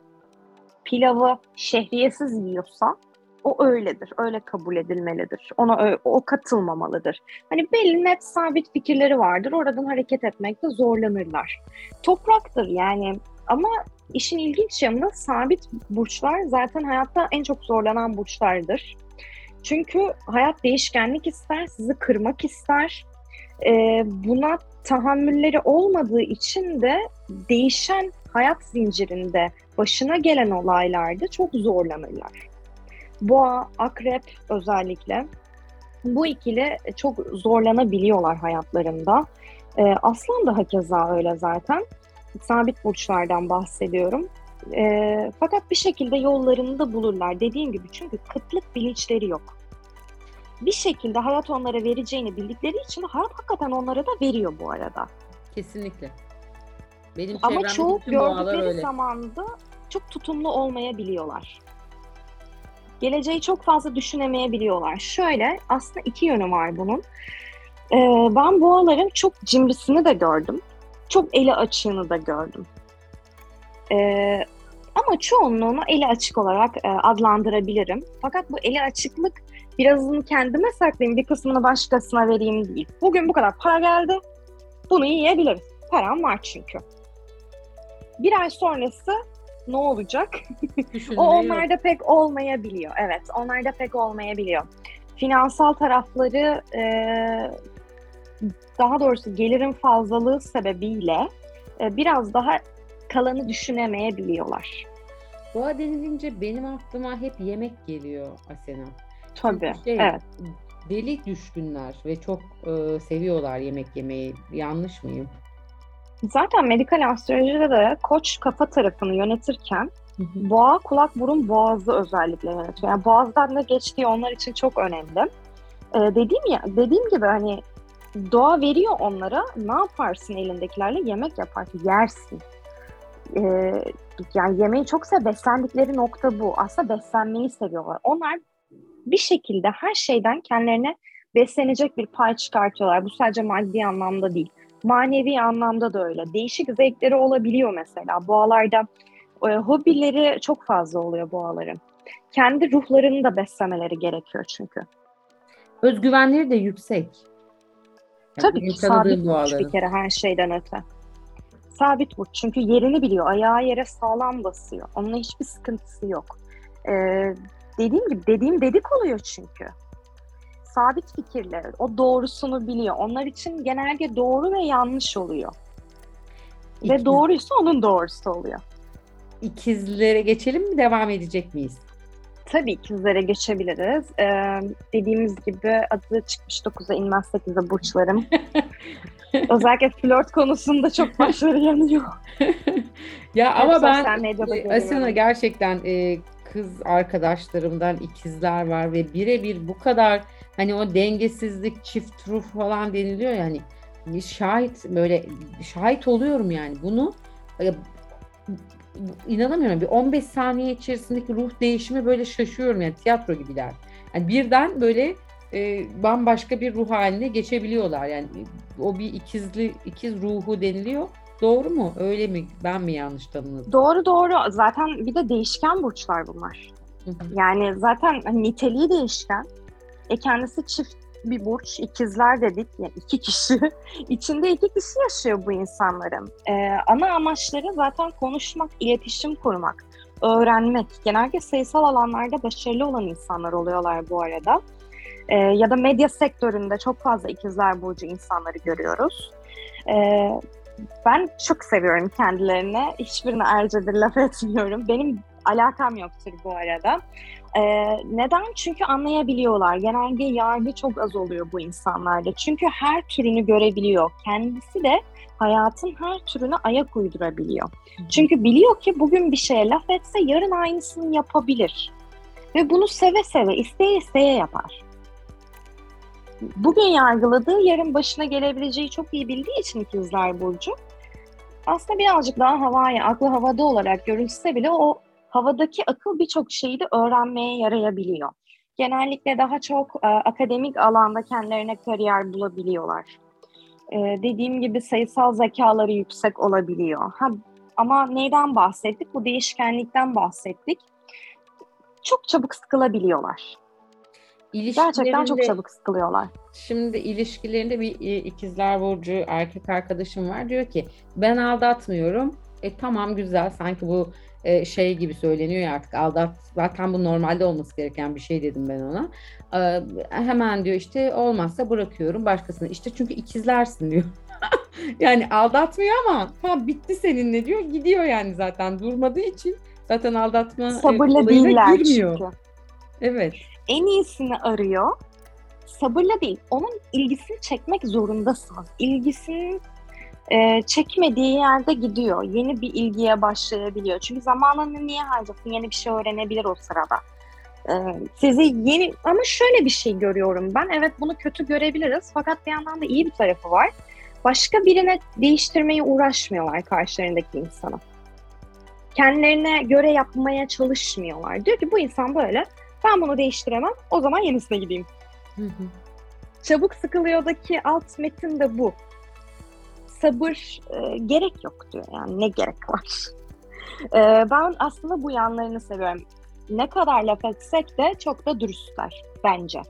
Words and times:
pilavı 0.84 1.38
şehriyesiz 1.56 2.38
yiyorsa 2.38 2.96
o 3.44 3.64
öyledir, 3.64 4.12
öyle 4.16 4.40
kabul 4.40 4.76
edilmelidir. 4.76 5.50
Ona 5.56 5.98
o 6.04 6.24
katılmamalıdır. 6.24 7.18
Hani 7.50 7.66
belli 7.72 8.04
net 8.04 8.24
sabit 8.24 8.72
fikirleri 8.72 9.18
vardır. 9.18 9.52
Oradan 9.52 9.84
hareket 9.84 10.24
etmekte 10.24 10.68
zorlanırlar. 10.68 11.60
Topraktır 12.02 12.66
yani 12.66 13.18
ama 13.46 13.68
işin 14.14 14.38
ilginç 14.38 14.82
yanı 14.82 15.10
sabit 15.14 15.68
burçlar 15.90 16.42
zaten 16.42 16.82
hayatta 16.82 17.28
en 17.32 17.42
çok 17.42 17.64
zorlanan 17.64 18.16
burçlardır. 18.16 18.96
Çünkü 19.62 19.98
hayat 20.26 20.64
değişkenlik 20.64 21.26
ister, 21.26 21.66
sizi 21.66 21.94
kırmak 21.94 22.44
ister. 22.44 23.06
Ee, 23.66 24.02
buna 24.06 24.58
tahammülleri 24.84 25.60
olmadığı 25.60 26.20
için 26.20 26.82
de 26.82 26.98
değişen 27.28 28.12
hayat 28.32 28.64
zincirinde 28.64 29.52
başına 29.78 30.16
gelen 30.16 30.50
olaylarda 30.50 31.28
çok 31.28 31.50
zorlanırlar. 31.52 32.48
Boğa, 33.20 33.68
akrep 33.78 34.22
özellikle 34.48 35.26
bu 36.04 36.26
ikili 36.26 36.76
çok 36.96 37.16
zorlanabiliyorlar 37.32 38.36
hayatlarında. 38.36 39.26
Ee, 39.76 39.82
Aslan 40.02 40.46
da 40.46 40.56
hakeza 40.56 41.08
öyle 41.10 41.36
zaten. 41.36 41.86
Sabit 42.42 42.84
burçlardan 42.84 43.48
bahsediyorum. 43.48 44.28
Ee, 44.76 45.32
fakat 45.40 45.70
bir 45.70 45.76
şekilde 45.76 46.16
yollarını 46.16 46.78
da 46.78 46.92
bulurlar. 46.92 47.40
Dediğim 47.40 47.72
gibi 47.72 47.86
çünkü 47.92 48.18
kıtlık 48.18 48.76
bilinçleri 48.76 49.28
yok. 49.28 49.58
Bir 50.60 50.72
şekilde 50.72 51.18
hayat 51.18 51.50
onlara 51.50 51.84
vereceğini 51.84 52.36
bildikleri 52.36 52.76
için 52.84 53.02
hayat 53.02 53.32
hakikaten 53.32 53.70
onlara 53.70 54.06
da 54.06 54.10
veriyor 54.22 54.52
bu 54.60 54.70
arada. 54.70 55.06
Kesinlikle. 55.54 56.10
Benim 57.16 57.38
Ama 57.42 57.68
çoğu 57.68 58.00
gördükleri 58.06 58.62
öyle. 58.62 58.80
zaman 58.80 59.36
da 59.36 59.46
çok 59.88 60.10
tutumlu 60.10 60.52
olmayabiliyorlar. 60.52 61.58
Geleceği 63.00 63.40
çok 63.40 63.62
fazla 63.62 63.94
düşünemeyebiliyorlar. 63.94 64.96
Şöyle 64.96 65.58
aslında 65.68 66.00
iki 66.04 66.26
yönü 66.26 66.50
var 66.50 66.76
bunun. 66.76 67.02
Ee, 67.92 67.96
ben 68.34 68.60
boğaların 68.60 69.08
çok 69.14 69.32
cimrisini 69.44 70.04
de 70.04 70.12
gördüm. 70.12 70.60
Çok 71.08 71.36
eli 71.36 71.54
açığını 71.54 72.10
da 72.10 72.16
gördüm. 72.16 72.66
Ee, 73.92 74.44
ama 74.94 75.18
çoğunluğunu 75.18 75.80
eli 75.88 76.06
açık 76.06 76.38
olarak 76.38 76.76
e, 76.84 76.88
adlandırabilirim. 76.88 78.04
Fakat 78.22 78.50
bu 78.50 78.58
eli 78.62 78.82
açıklık 78.82 79.32
birazını 79.78 80.24
kendime 80.24 80.72
saklayayım, 80.72 81.16
bir 81.16 81.24
kısmını 81.24 81.62
başkasına 81.62 82.28
vereyim 82.28 82.68
değil. 82.68 82.88
Bugün 83.00 83.28
bu 83.28 83.32
kadar 83.32 83.58
para 83.58 83.78
geldi, 83.78 84.18
bunu 84.90 85.06
yiyebiliriz. 85.06 85.62
Param 85.90 86.22
var 86.22 86.42
çünkü. 86.42 86.78
Bir 88.18 88.40
ay 88.40 88.50
sonrası 88.50 89.12
ne 89.68 89.76
olacak? 89.76 90.28
O 91.16 91.22
yok. 91.22 91.32
onlarda 91.32 91.76
pek 91.76 92.08
olmayabiliyor. 92.08 92.92
Evet, 93.00 93.22
onlarda 93.36 93.72
pek 93.72 93.94
olmayabiliyor. 93.94 94.62
Finansal 95.16 95.72
tarafları 95.72 96.62
e, 96.76 96.82
daha 98.78 99.00
doğrusu 99.00 99.34
gelirin 99.34 99.72
fazlalığı 99.72 100.40
sebebiyle 100.40 101.28
e, 101.80 101.96
biraz 101.96 102.34
daha 102.34 102.58
kalanı 103.08 103.48
düşünemeyebiliyorlar. 103.48 104.86
Boğa 105.54 105.78
denilince 105.78 106.40
benim 106.40 106.66
aklıma 106.66 107.20
hep 107.20 107.40
yemek 107.40 107.72
geliyor 107.86 108.38
Asena. 108.50 108.84
Tabii, 109.34 109.72
Şey, 109.84 109.94
evet. 110.00 110.22
Deli 110.90 111.24
düşkünler 111.24 111.94
ve 112.06 112.16
çok 112.16 112.40
e, 112.66 113.00
seviyorlar 113.00 113.58
yemek 113.58 113.86
yemeyi. 113.94 114.34
Yanlış 114.52 115.04
mıyım? 115.04 115.28
Zaten 116.22 116.68
medikal 116.68 117.10
astrolojide 117.10 117.70
de 117.70 117.96
koç 118.02 118.40
kafa 118.40 118.66
tarafını 118.66 119.14
yönetirken 119.14 119.90
boğa 120.34 120.78
kulak 120.78 121.16
burun 121.16 121.48
boğazı 121.48 121.92
özellikle 121.92 122.50
yönetiyor. 122.50 122.92
Yani 122.92 123.04
boğazdan 123.04 123.56
da 123.56 123.60
geçtiği 123.60 124.06
onlar 124.06 124.32
için 124.32 124.52
çok 124.52 124.78
önemli. 124.78 125.30
Ee, 125.94 125.98
dediğim 125.98 126.46
ya 126.50 126.62
dediğim 126.66 127.08
gibi 127.08 127.26
hani 127.26 127.60
doğa 128.32 128.60
veriyor 128.60 128.96
onlara 129.00 129.44
ne 129.56 129.72
yaparsın 129.72 130.36
elindekilerle 130.36 131.00
yemek 131.10 131.38
yaparsın 131.38 131.82
yersin. 131.84 132.38
Ee, 133.36 133.84
yani 134.34 134.60
yemeği 134.60 134.86
çok 134.86 135.06
sev 135.06 135.24
beslendikleri 135.24 135.96
nokta 135.96 136.40
bu. 136.40 136.54
Aslında 136.56 136.96
beslenmeyi 136.96 137.50
seviyorlar. 137.50 137.98
Onlar 138.04 138.38
bir 139.06 139.16
şekilde 139.16 139.68
her 139.70 139.94
şeyden 139.94 140.40
kendilerine 140.40 140.96
beslenecek 141.34 141.96
bir 141.96 142.06
pay 142.06 142.36
çıkartıyorlar. 142.36 143.04
Bu 143.04 143.10
sadece 143.10 143.42
maddi 143.42 143.86
anlamda 143.86 144.34
değil. 144.34 144.50
Manevi 144.84 145.40
anlamda 145.40 145.92
da 145.92 146.04
öyle. 146.04 146.32
Değişik 146.32 146.68
zevkleri 146.76 147.14
olabiliyor 147.14 147.74
mesela. 147.74 148.26
Boğalarda 148.28 148.82
e, 149.48 149.56
hobileri 149.56 150.40
çok 150.40 150.64
fazla 150.64 151.00
oluyor 151.00 151.30
boğaların. 151.30 151.80
Kendi 152.32 152.72
ruhlarını 152.72 153.24
da 153.24 153.36
beslemeleri 153.36 153.98
gerekiyor 153.98 154.44
çünkü. 154.44 154.80
Özgüvenleri 155.82 156.50
de 156.50 156.56
yüksek. 156.56 157.08
Yani 158.36 158.52
Tabii 158.52 158.68
ki 158.68 158.78
sabit 158.78 159.26
burç 159.26 159.52
bir 159.58 159.70
kere 159.70 159.88
her 159.88 160.10
şeyden 160.10 160.50
öte. 160.50 160.76
Sabit 161.68 162.18
burç 162.18 162.28
çünkü 162.32 162.60
yerini 162.60 163.02
biliyor. 163.02 163.26
Ayağı 163.26 163.64
yere 163.64 163.84
sağlam 163.84 164.44
basıyor. 164.44 164.88
Onunla 164.94 165.16
hiçbir 165.16 165.44
sıkıntısı 165.44 166.06
yok. 166.06 166.38
Ee, 166.88 167.34
dediğim 167.78 168.08
gibi 168.08 168.26
dediğim 168.26 168.60
dedik 168.60 168.92
oluyor 168.92 169.18
çünkü. 169.18 169.66
Sabit 170.74 171.16
fikirli. 171.16 171.62
O 171.78 171.96
doğrusunu 171.98 172.66
biliyor. 172.66 172.96
Onlar 172.98 173.26
için 173.26 173.64
genelde 173.64 174.16
doğru 174.16 174.52
ve 174.52 174.62
yanlış 174.62 175.16
oluyor. 175.16 175.52
Ve 176.82 176.86
İkiz- 176.94 177.04
doğruysa 177.04 177.54
onun 177.60 177.82
doğrusu 177.82 178.30
oluyor. 178.30 178.60
İkizlere 179.42 180.20
geçelim 180.20 180.70
mi? 180.70 180.78
Devam 180.78 181.10
edecek 181.10 181.54
miyiz? 181.54 181.78
Tabii 182.46 182.72
ikizlere 182.72 183.20
geçebiliriz. 183.20 184.04
Ee, 184.18 184.24
dediğimiz 184.92 185.44
gibi 185.44 185.80
adı 185.90 186.20
çıkmış 186.26 186.60
9'a 186.60 186.94
inmez 186.94 187.24
8'e 187.34 187.70
burçlarım. 187.70 188.26
Özellikle 189.48 189.90
flört 189.90 190.30
konusunda 190.32 190.90
çok 190.90 191.18
başarı 191.18 191.58
yanıyor. 191.58 192.02
ya 193.34 193.54
ama 193.54 193.82
ben 193.82 194.04
e. 194.24 194.74
Asena 194.76 195.10
gerçekten 195.10 195.80
e, 195.84 196.18
kız 196.52 196.68
arkadaşlarımdan 196.84 197.96
ikizler 197.96 198.68
var 198.68 198.92
ve 198.92 199.14
birebir 199.14 199.68
bu 199.68 199.78
kadar 199.78 200.22
hani 200.58 200.74
o 200.74 200.94
dengesizlik, 200.94 201.84
çift 201.84 202.28
ruh 202.28 202.42
falan 202.42 202.92
deniliyor 202.92 203.32
yani 203.32 203.60
şahit 204.20 204.84
böyle 204.84 205.24
şahit 205.62 206.08
oluyorum 206.08 206.50
yani 206.50 206.76
bunu 206.82 207.12
e, 207.60 207.74
inanamıyorum 209.28 209.80
bir 209.80 209.86
15 209.86 210.24
saniye 210.24 210.72
içerisindeki 210.72 211.34
ruh 211.34 211.50
değişimi 211.60 212.04
böyle 212.06 212.24
şaşıyorum 212.24 212.80
yani 212.80 212.94
tiyatro 212.94 213.34
gibiler. 213.34 213.72
Yani 214.14 214.28
birden 214.28 214.80
böyle 214.80 215.14
e, 215.52 215.86
bambaşka 216.02 216.60
bir 216.60 216.74
ruh 216.74 216.90
haline 216.90 217.28
geçebiliyorlar. 217.28 218.06
Yani 218.06 218.26
o 218.80 218.98
bir 218.98 219.12
ikizli 219.12 219.74
ikiz 219.86 220.22
ruhu 220.22 220.60
deniliyor. 220.60 221.08
Doğru 221.42 221.70
mu? 221.70 221.92
Öyle 221.96 222.26
mi? 222.26 222.46
Ben 222.64 222.82
mi 222.82 222.92
yanlış 222.92 223.26
tanımladım? 223.26 223.72
Doğru 223.72 224.04
doğru. 224.04 224.32
Zaten 224.50 225.06
bir 225.06 225.14
de 225.14 225.28
değişken 225.28 225.82
burçlar 225.82 226.26
bunlar. 226.26 226.70
Hı 227.04 227.10
hı. 227.10 227.14
Yani 227.36 227.78
zaten 227.78 228.20
hani 228.24 228.42
niteliği 228.42 228.90
değişken. 228.90 229.44
E 230.10 230.16
kendisi 230.16 230.66
çift 230.66 230.94
bir 231.24 231.44
burç, 231.44 231.80
ikizler 231.80 232.40
dedik. 232.40 232.68
Yani 232.78 232.92
iki 232.96 233.18
kişi. 233.18 233.60
İçinde 234.08 234.50
iki 234.50 234.68
kişi 234.68 235.00
yaşıyor 235.02 235.46
bu 235.46 235.52
insanların. 235.52 236.32
E, 236.46 236.52
ana 236.86 237.14
amaçları 237.14 237.72
zaten 237.74 238.10
konuşmak, 238.10 238.70
iletişim 238.80 239.34
kurmak, 239.34 239.84
öğrenmek. 240.22 240.86
Genelde 241.04 241.40
sayısal 241.40 241.84
alanlarda 241.84 242.42
başarılı 242.42 242.86
olan 242.86 243.06
insanlar 243.06 243.52
oluyorlar 243.52 244.10
bu 244.10 244.22
arada. 244.22 244.60
E, 245.28 245.36
ya 245.36 245.70
da 245.70 245.76
medya 245.76 246.08
sektöründe 246.08 246.78
çok 246.78 246.98
fazla 246.98 247.28
ikizler 247.28 247.82
burcu 247.82 248.06
insanları 248.06 248.58
görüyoruz. 248.64 249.32
E, 249.88 250.30
ben 251.06 251.28
çok 251.46 251.64
seviyorum 251.64 252.10
kendilerini. 252.16 252.92
Hiçbirine 252.98 253.44
ayrıca 253.44 253.86
bir 253.86 253.92
laf 253.92 254.16
etmiyorum. 254.16 254.88
Benim 254.88 255.20
alakam 255.44 255.96
yoktur 255.96 256.32
bu 256.44 256.56
arada. 256.56 257.00
Ee, 257.56 257.96
neden? 258.04 258.44
Çünkü 258.54 258.84
anlayabiliyorlar. 258.84 259.76
Genelde 259.76 260.24
yargı 260.24 260.72
çok 260.72 260.98
az 260.98 261.16
oluyor 261.16 261.52
bu 261.52 261.60
insanlarda. 261.60 262.32
Çünkü 262.32 262.66
her 262.66 263.02
türünü 263.02 263.46
görebiliyor. 263.46 264.10
Kendisi 264.24 264.82
de 264.82 265.00
hayatın 265.38 265.94
her 265.98 266.18
türüne 266.18 266.54
ayak 266.64 266.96
uydurabiliyor. 266.96 267.70
Çünkü 268.08 268.44
biliyor 268.44 268.80
ki 268.80 269.00
bugün 269.00 269.32
bir 269.32 269.36
şeye 269.36 269.68
laf 269.68 269.90
etse 269.90 270.20
yarın 270.20 270.50
aynısını 270.50 271.14
yapabilir. 271.14 271.92
Ve 272.54 272.70
bunu 272.70 272.88
seve 272.88 273.24
seve, 273.24 273.56
isteye 273.56 273.96
isteye 273.96 274.34
yapar. 274.34 274.84
Bugün 276.56 276.82
yargıladığı 276.82 277.60
yarın 277.60 277.94
başına 277.94 278.24
gelebileceği 278.24 278.90
çok 278.90 279.14
iyi 279.14 279.28
bildiği 279.28 279.60
için 279.60 279.80
ikizler 279.80 280.40
Burcu 280.40 280.72
aslında 281.68 281.98
birazcık 281.98 282.38
daha 282.38 282.60
havaya, 282.60 283.04
aklı 283.04 283.26
havada 283.26 283.64
olarak 283.64 284.06
görülse 284.06 284.54
bile 284.54 284.70
o 284.70 285.02
havadaki 285.28 285.82
akıl 285.86 286.18
birçok 286.18 286.52
şeyi 286.52 286.80
de 286.80 286.84
öğrenmeye 286.92 287.58
yarayabiliyor. 287.58 288.30
Genellikle 288.76 289.38
daha 289.38 289.60
çok 289.60 289.96
e, 290.02 290.06
akademik 290.06 290.76
alanda 290.76 291.22
kendilerine 291.22 291.76
kariyer 291.76 292.32
bulabiliyorlar. 292.32 293.04
E, 293.92 293.96
dediğim 293.98 294.60
gibi 294.60 294.80
sayısal 294.80 295.32
zekaları 295.32 295.92
yüksek 295.92 296.40
olabiliyor. 296.40 297.12
Ha, 297.18 297.28
ama 297.76 298.06
neyden 298.06 298.56
bahsettik? 298.56 299.14
Bu 299.14 299.24
değişkenlikten 299.24 300.14
bahsettik. 300.14 300.78
Çok 302.02 302.28
çabuk 302.28 302.54
sıkılabiliyorlar. 302.54 303.56
Gerçekten 304.52 305.24
çok 305.24 305.44
çabuk 305.44 305.70
sıkılıyorlar. 305.70 306.28
Şimdi 306.52 306.98
ilişkilerinde 306.98 307.80
bir 307.80 308.00
e, 308.00 308.16
ikizler 308.16 308.80
burcu 308.80 309.12
erkek 309.26 309.68
arkadaşım 309.68 310.28
var 310.28 310.48
diyor 310.48 310.66
ki 310.66 310.86
ben 311.16 311.36
aldatmıyorum. 311.36 312.34
E 312.62 312.76
tamam 312.76 313.16
güzel 313.16 313.50
sanki 313.50 313.88
bu 313.88 314.08
e, 314.48 314.64
şey 314.64 314.96
gibi 314.96 315.14
söyleniyor 315.14 315.60
ya 315.62 315.72
artık 315.72 315.94
aldat 315.94 316.36
zaten 316.54 316.92
bu 316.92 317.04
normalde 317.04 317.44
olması 317.44 317.76
gereken 317.76 318.14
bir 318.14 318.20
şey 318.20 318.42
dedim 318.42 318.68
ben 318.68 318.80
ona. 318.80 319.08
E, 319.54 319.82
hemen 320.10 320.64
diyor 320.64 320.76
işte 320.76 321.14
olmazsa 321.14 321.70
bırakıyorum 321.70 322.24
başkasına. 322.24 322.68
İşte 322.68 322.90
çünkü 322.90 323.14
ikizlersin 323.14 323.90
diyor. 323.90 324.04
yani 325.00 325.28
aldatmıyor 325.30 325.94
ama 326.06 326.32
ha 326.42 326.66
bitti 326.66 326.94
seninle 326.94 327.46
diyor 327.46 327.60
gidiyor 327.60 328.04
yani 328.04 328.34
zaten 328.34 328.78
durmadığı 328.78 329.20
için 329.20 329.56
zaten 329.88 330.14
aldatma 330.14 330.66
e, 330.66 330.70
Sabırlı 330.70 331.18
olayına 331.18 331.28
değiller 331.28 331.74
girmiyor. 331.74 332.18
çünkü. 332.18 332.36
Evet. 333.00 333.34
en 333.68 333.86
iyisini 333.86 334.36
arıyor. 334.36 334.96
Sabırla 335.66 336.20
değil, 336.20 336.38
onun 336.50 336.80
ilgisini 336.92 337.40
çekmek 337.40 337.86
zorundasınız. 337.86 338.66
İlgisini 338.78 339.60
e, 340.30 340.62
çekmediği 340.62 341.34
yerde 341.34 341.72
gidiyor. 341.72 342.22
Yeni 342.22 342.60
bir 342.60 342.74
ilgiye 342.74 343.22
başlayabiliyor. 343.22 343.98
Çünkü 343.98 344.20
zamanını 344.20 344.86
niye 344.86 345.02
harcasın? 345.02 345.50
Yeni 345.50 345.70
bir 345.70 345.74
şey 345.74 345.92
öğrenebilir 345.92 346.44
o 346.44 346.54
sırada. 346.54 346.96
E, 347.68 347.74
sizi 348.16 348.42
yeni 348.42 348.92
ama 349.04 349.20
şöyle 349.24 349.64
bir 349.64 349.70
şey 349.70 349.98
görüyorum 349.98 350.54
ben. 350.54 350.68
Evet 350.72 350.92
bunu 351.00 351.14
kötü 351.14 351.46
görebiliriz 351.46 352.10
fakat 352.14 352.46
bir 352.46 352.50
yandan 352.50 352.80
da 352.80 352.84
iyi 352.84 353.06
bir 353.06 353.10
tarafı 353.10 353.50
var. 353.50 353.70
Başka 354.24 354.58
birine 354.58 354.98
değiştirmeye 355.16 355.82
uğraşmıyorlar 355.82 356.62
karşılarındaki 356.62 357.38
insanı. 357.38 357.80
Kendilerine 358.94 359.62
göre 359.62 359.90
yapmaya 359.90 360.48
çalışmıyorlar. 360.48 361.44
Diyor 361.44 361.58
ki 361.58 361.70
bu 361.70 361.78
insan 361.78 362.14
böyle. 362.14 362.44
Ben 362.84 363.00
bunu 363.00 363.18
değiştiremem. 363.18 363.72
O 363.90 364.00
zaman 364.00 364.18
yenisine 364.18 364.58
gideyim. 364.58 364.86
Hı 365.36 365.42
hı. 365.42 365.64
Çabuk 366.42 366.74
sıkılıyordaki 366.74 367.60
alt 367.64 367.98
metin 367.98 368.40
de 368.40 368.58
bu. 368.58 368.72
Sabır 370.00 370.60
e, 370.70 370.98
gerek 370.98 371.44
yok 371.44 371.66
diyor. 371.72 371.84
Yani 371.92 372.20
ne 372.20 372.28
gerek 372.28 372.70
var? 372.70 372.88
E, 373.94 374.24
ben 374.30 374.54
aslında 374.58 375.02
bu 375.02 375.10
yanlarını 375.10 375.60
seviyorum. 375.60 376.02
Ne 376.50 376.68
kadar 376.68 377.02
laf 377.02 377.24
etsek 377.24 377.78
de 377.78 377.94
çok 377.98 378.26
da 378.26 378.40
dürüstler 378.40 379.02
bence. 379.24 379.62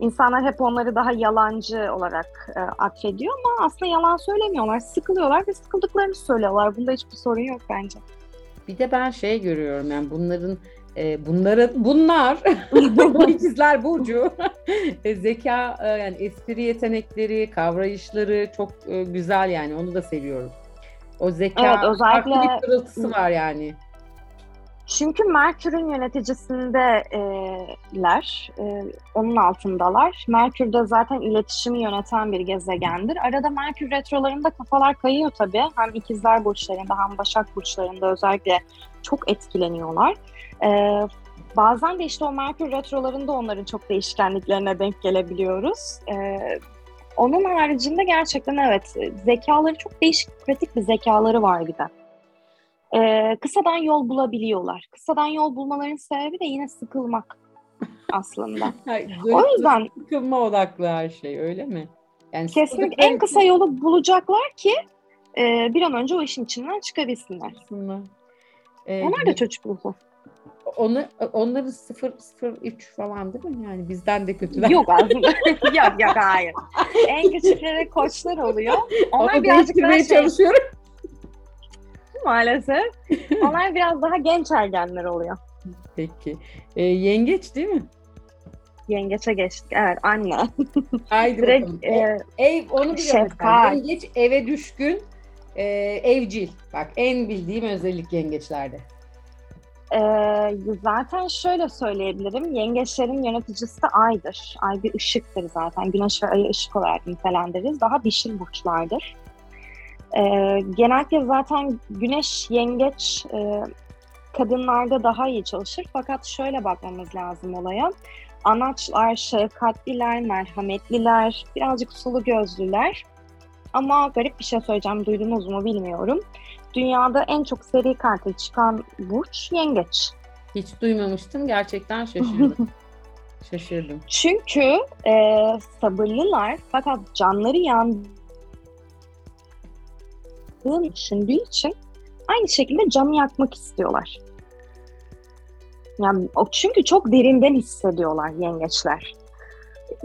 İnsanlar 0.00 0.44
hep 0.44 0.60
onları 0.60 0.94
daha 0.94 1.12
yalancı 1.12 1.94
olarak 1.94 2.50
e, 2.56 2.60
atfediyor 2.60 3.34
ama 3.44 3.66
aslında 3.66 3.92
yalan 3.92 4.16
söylemiyorlar. 4.16 4.80
Sıkılıyorlar 4.80 5.44
ve 5.48 5.54
sıkıldıklarını 5.54 6.14
söylüyorlar. 6.14 6.76
Bunda 6.76 6.92
hiçbir 6.92 7.16
sorun 7.16 7.40
yok 7.40 7.60
bence. 7.70 7.98
Bir 8.68 8.78
de 8.78 8.92
ben 8.92 9.10
şey 9.10 9.40
görüyorum 9.40 9.90
yani 9.90 10.10
bunların 10.10 10.58
e, 10.96 11.26
bunların 11.26 11.70
bunlar 11.74 12.38
bu 13.14 13.30
ikizler 13.30 13.84
burcu 13.84 14.30
e, 15.04 15.14
zeka 15.14 15.76
e, 15.82 15.88
yani 15.88 16.16
espri 16.16 16.62
yetenekleri, 16.62 17.50
kavrayışları 17.50 18.50
çok 18.56 18.72
e, 18.88 19.02
güzel 19.04 19.50
yani 19.50 19.74
onu 19.74 19.94
da 19.94 20.02
seviyorum. 20.02 20.50
O 21.20 21.30
zeka 21.30 21.62
Evet, 21.66 21.78
özellikle- 21.84 22.30
farklı 22.34 23.02
bir 23.02 23.10
var 23.10 23.30
yani. 23.30 23.74
Çünkü 24.86 25.24
Merkür'ün 25.24 25.88
yöneticindeler, 25.88 28.50
e, 28.58 28.82
onun 29.14 29.36
altındalar. 29.36 30.24
Merkür 30.28 30.72
de 30.72 30.86
zaten 30.86 31.20
iletişimi 31.20 31.82
yöneten 31.82 32.32
bir 32.32 32.40
gezegendir. 32.40 33.16
Arada 33.16 33.50
Merkür 33.50 33.90
retrolarında 33.90 34.50
kafalar 34.50 34.94
kayıyor 34.94 35.30
tabii. 35.30 35.62
Hem 35.76 35.94
ikizler 35.94 36.44
burçlarında 36.44 36.94
hem 36.98 37.18
başak 37.18 37.56
burçlarında 37.56 38.12
özellikle 38.12 38.58
çok 39.02 39.30
etkileniyorlar. 39.30 40.14
E, 40.64 41.00
bazen 41.56 41.98
de 41.98 42.04
işte 42.04 42.24
o 42.24 42.32
Merkür 42.32 42.72
retrolarında 42.72 43.32
onların 43.32 43.64
çok 43.64 43.88
değişkenliklerine 43.88 44.78
denk 44.78 45.02
gelebiliyoruz. 45.02 45.98
E, 46.12 46.38
onun 47.16 47.44
haricinde 47.44 48.04
gerçekten 48.04 48.56
evet 48.56 48.96
zekaları 49.24 49.74
çok 49.74 50.02
değişik, 50.02 50.46
pratik 50.46 50.76
bir 50.76 50.82
zekaları 50.82 51.42
var 51.42 51.66
bir 51.66 51.78
de. 51.78 52.03
Ee, 52.96 53.36
kısadan 53.40 53.76
yol 53.76 54.08
bulabiliyorlar. 54.08 54.86
Kısadan 54.92 55.26
yol 55.26 55.56
bulmaların 55.56 55.96
sebebi 55.96 56.40
de 56.40 56.44
yine 56.44 56.68
sıkılmak 56.68 57.38
aslında. 58.12 58.72
O 59.32 59.52
yüzden 59.52 59.88
sıkılma 59.98 60.40
odaklı 60.40 60.86
her 60.86 61.08
şey 61.08 61.38
öyle 61.40 61.64
mi? 61.66 61.88
Yani 62.32 62.46
Kesinlikle 62.50 63.04
en 63.06 63.18
kısa 63.18 63.42
yolu 63.42 63.80
bulacaklar 63.82 64.52
ki 64.56 64.72
e, 65.38 65.74
bir 65.74 65.82
an 65.82 65.94
önce 65.94 66.14
o 66.14 66.22
işin 66.22 66.44
içinden 66.44 66.80
çıkabilsinler. 66.80 67.52
aslında. 67.62 68.00
Ee, 68.86 69.02
Onlar 69.02 69.26
da 69.26 69.34
çocuk 69.34 69.66
ruhu. 69.66 69.94
onu, 70.76 71.04
onların 71.32 71.70
0 71.70 72.12
0 72.18 72.52
3 72.62 72.94
falan 72.96 73.32
değil 73.32 73.44
mi? 73.44 73.66
Yani 73.66 73.88
bizden 73.88 74.26
de 74.26 74.36
kötüler. 74.36 74.70
Yok 74.70 74.88
aslında. 74.88 75.28
yok 75.74 75.92
yok 76.00 76.16
hayır. 76.16 76.52
En 77.08 77.30
küçükleri 77.30 77.90
koçlar 77.90 78.38
oluyor. 78.38 78.74
Onlar 79.12 79.34
Onu 79.34 79.42
birazcık 79.42 79.76
daha 79.76 79.92
şey, 79.92 80.04
çalışıyorum. 80.04 80.62
Maalesef. 82.24 82.84
Onlar 83.42 83.74
biraz 83.74 84.02
daha 84.02 84.16
genç 84.16 84.50
ergenler 84.50 85.04
oluyor. 85.04 85.36
Peki. 85.96 86.36
Ee, 86.76 86.82
yengeç 86.82 87.54
değil 87.54 87.68
mi? 87.68 87.82
Yengeçe 88.88 89.32
geçtik. 89.32 89.72
Evet 89.72 89.98
anne. 90.02 90.36
Haydi 91.08 91.42
Direkt 91.42 91.66
bakalım. 91.66 91.80
e, 91.82 92.18
Ev 92.38 92.64
onu 92.70 92.96
biliyorum. 92.96 92.98
Şefkat. 93.28 93.74
Yengeç 93.74 94.04
eve 94.16 94.46
düşkün, 94.46 95.02
e, 95.56 95.64
evcil. 96.04 96.48
Bak 96.72 96.90
en 96.96 97.28
bildiğim 97.28 97.64
özellik 97.64 98.12
yengeçlerde. 98.12 98.76
e, 99.92 100.00
zaten 100.82 101.28
şöyle 101.28 101.68
söyleyebilirim. 101.68 102.52
Yengeçlerin 102.54 103.22
yöneticisi 103.22 103.82
de 103.82 103.86
aydır. 103.88 104.56
Ay 104.60 104.82
bir 104.82 104.94
ışıktır 104.94 105.50
zaten. 105.54 105.90
Güneş 105.90 106.22
ve 106.22 106.26
ayı 106.28 106.48
ışık 106.50 106.76
olarak 106.76 107.06
nitelendiririz. 107.06 107.80
Daha 107.80 108.04
dişil 108.04 108.38
burçlardır. 108.38 109.16
E, 110.16 110.20
genellikle 110.76 111.24
zaten 111.24 111.80
güneş 111.90 112.50
yengeç 112.50 113.26
e, 113.32 113.62
kadınlarda 114.32 115.02
daha 115.02 115.28
iyi 115.28 115.44
çalışır. 115.44 115.84
Fakat 115.92 116.26
şöyle 116.26 116.64
bakmamız 116.64 117.14
lazım 117.14 117.54
olaya. 117.54 117.90
Anaçlar, 118.44 119.16
şefkatliler, 119.16 120.20
merhametliler, 120.20 121.44
birazcık 121.56 121.92
sulu 121.92 122.24
gözlüler. 122.24 123.04
Ama 123.72 124.08
garip 124.08 124.38
bir 124.38 124.44
şey 124.44 124.60
söyleyeceğim, 124.60 125.06
duydunuz 125.06 125.46
mu 125.46 125.64
bilmiyorum. 125.64 126.20
Dünyada 126.74 127.22
en 127.22 127.44
çok 127.44 127.64
seri 127.64 127.94
katil 127.94 128.32
çıkan 128.32 128.84
burç 128.98 129.52
yengeç. 129.52 130.10
Hiç 130.54 130.80
duymamıştım. 130.80 131.46
Gerçekten 131.46 132.04
şaşırdım. 132.04 132.68
Şaşırdım. 133.50 134.00
Çünkü 134.06 134.78
e, 135.06 135.44
sabırlılar 135.80 136.56
fakat 136.72 137.14
canları 137.14 137.56
yandığını 140.64 140.92
düşündüğü 140.92 141.32
için 141.32 141.74
aynı 142.28 142.48
şekilde 142.48 142.88
canı 142.90 143.16
yakmak 143.16 143.54
istiyorlar. 143.54 144.18
Yani 145.98 146.28
o 146.36 146.46
çünkü 146.52 146.84
çok 146.84 147.12
derinden 147.12 147.54
hissediyorlar 147.54 148.30
yengeçler. 148.30 149.14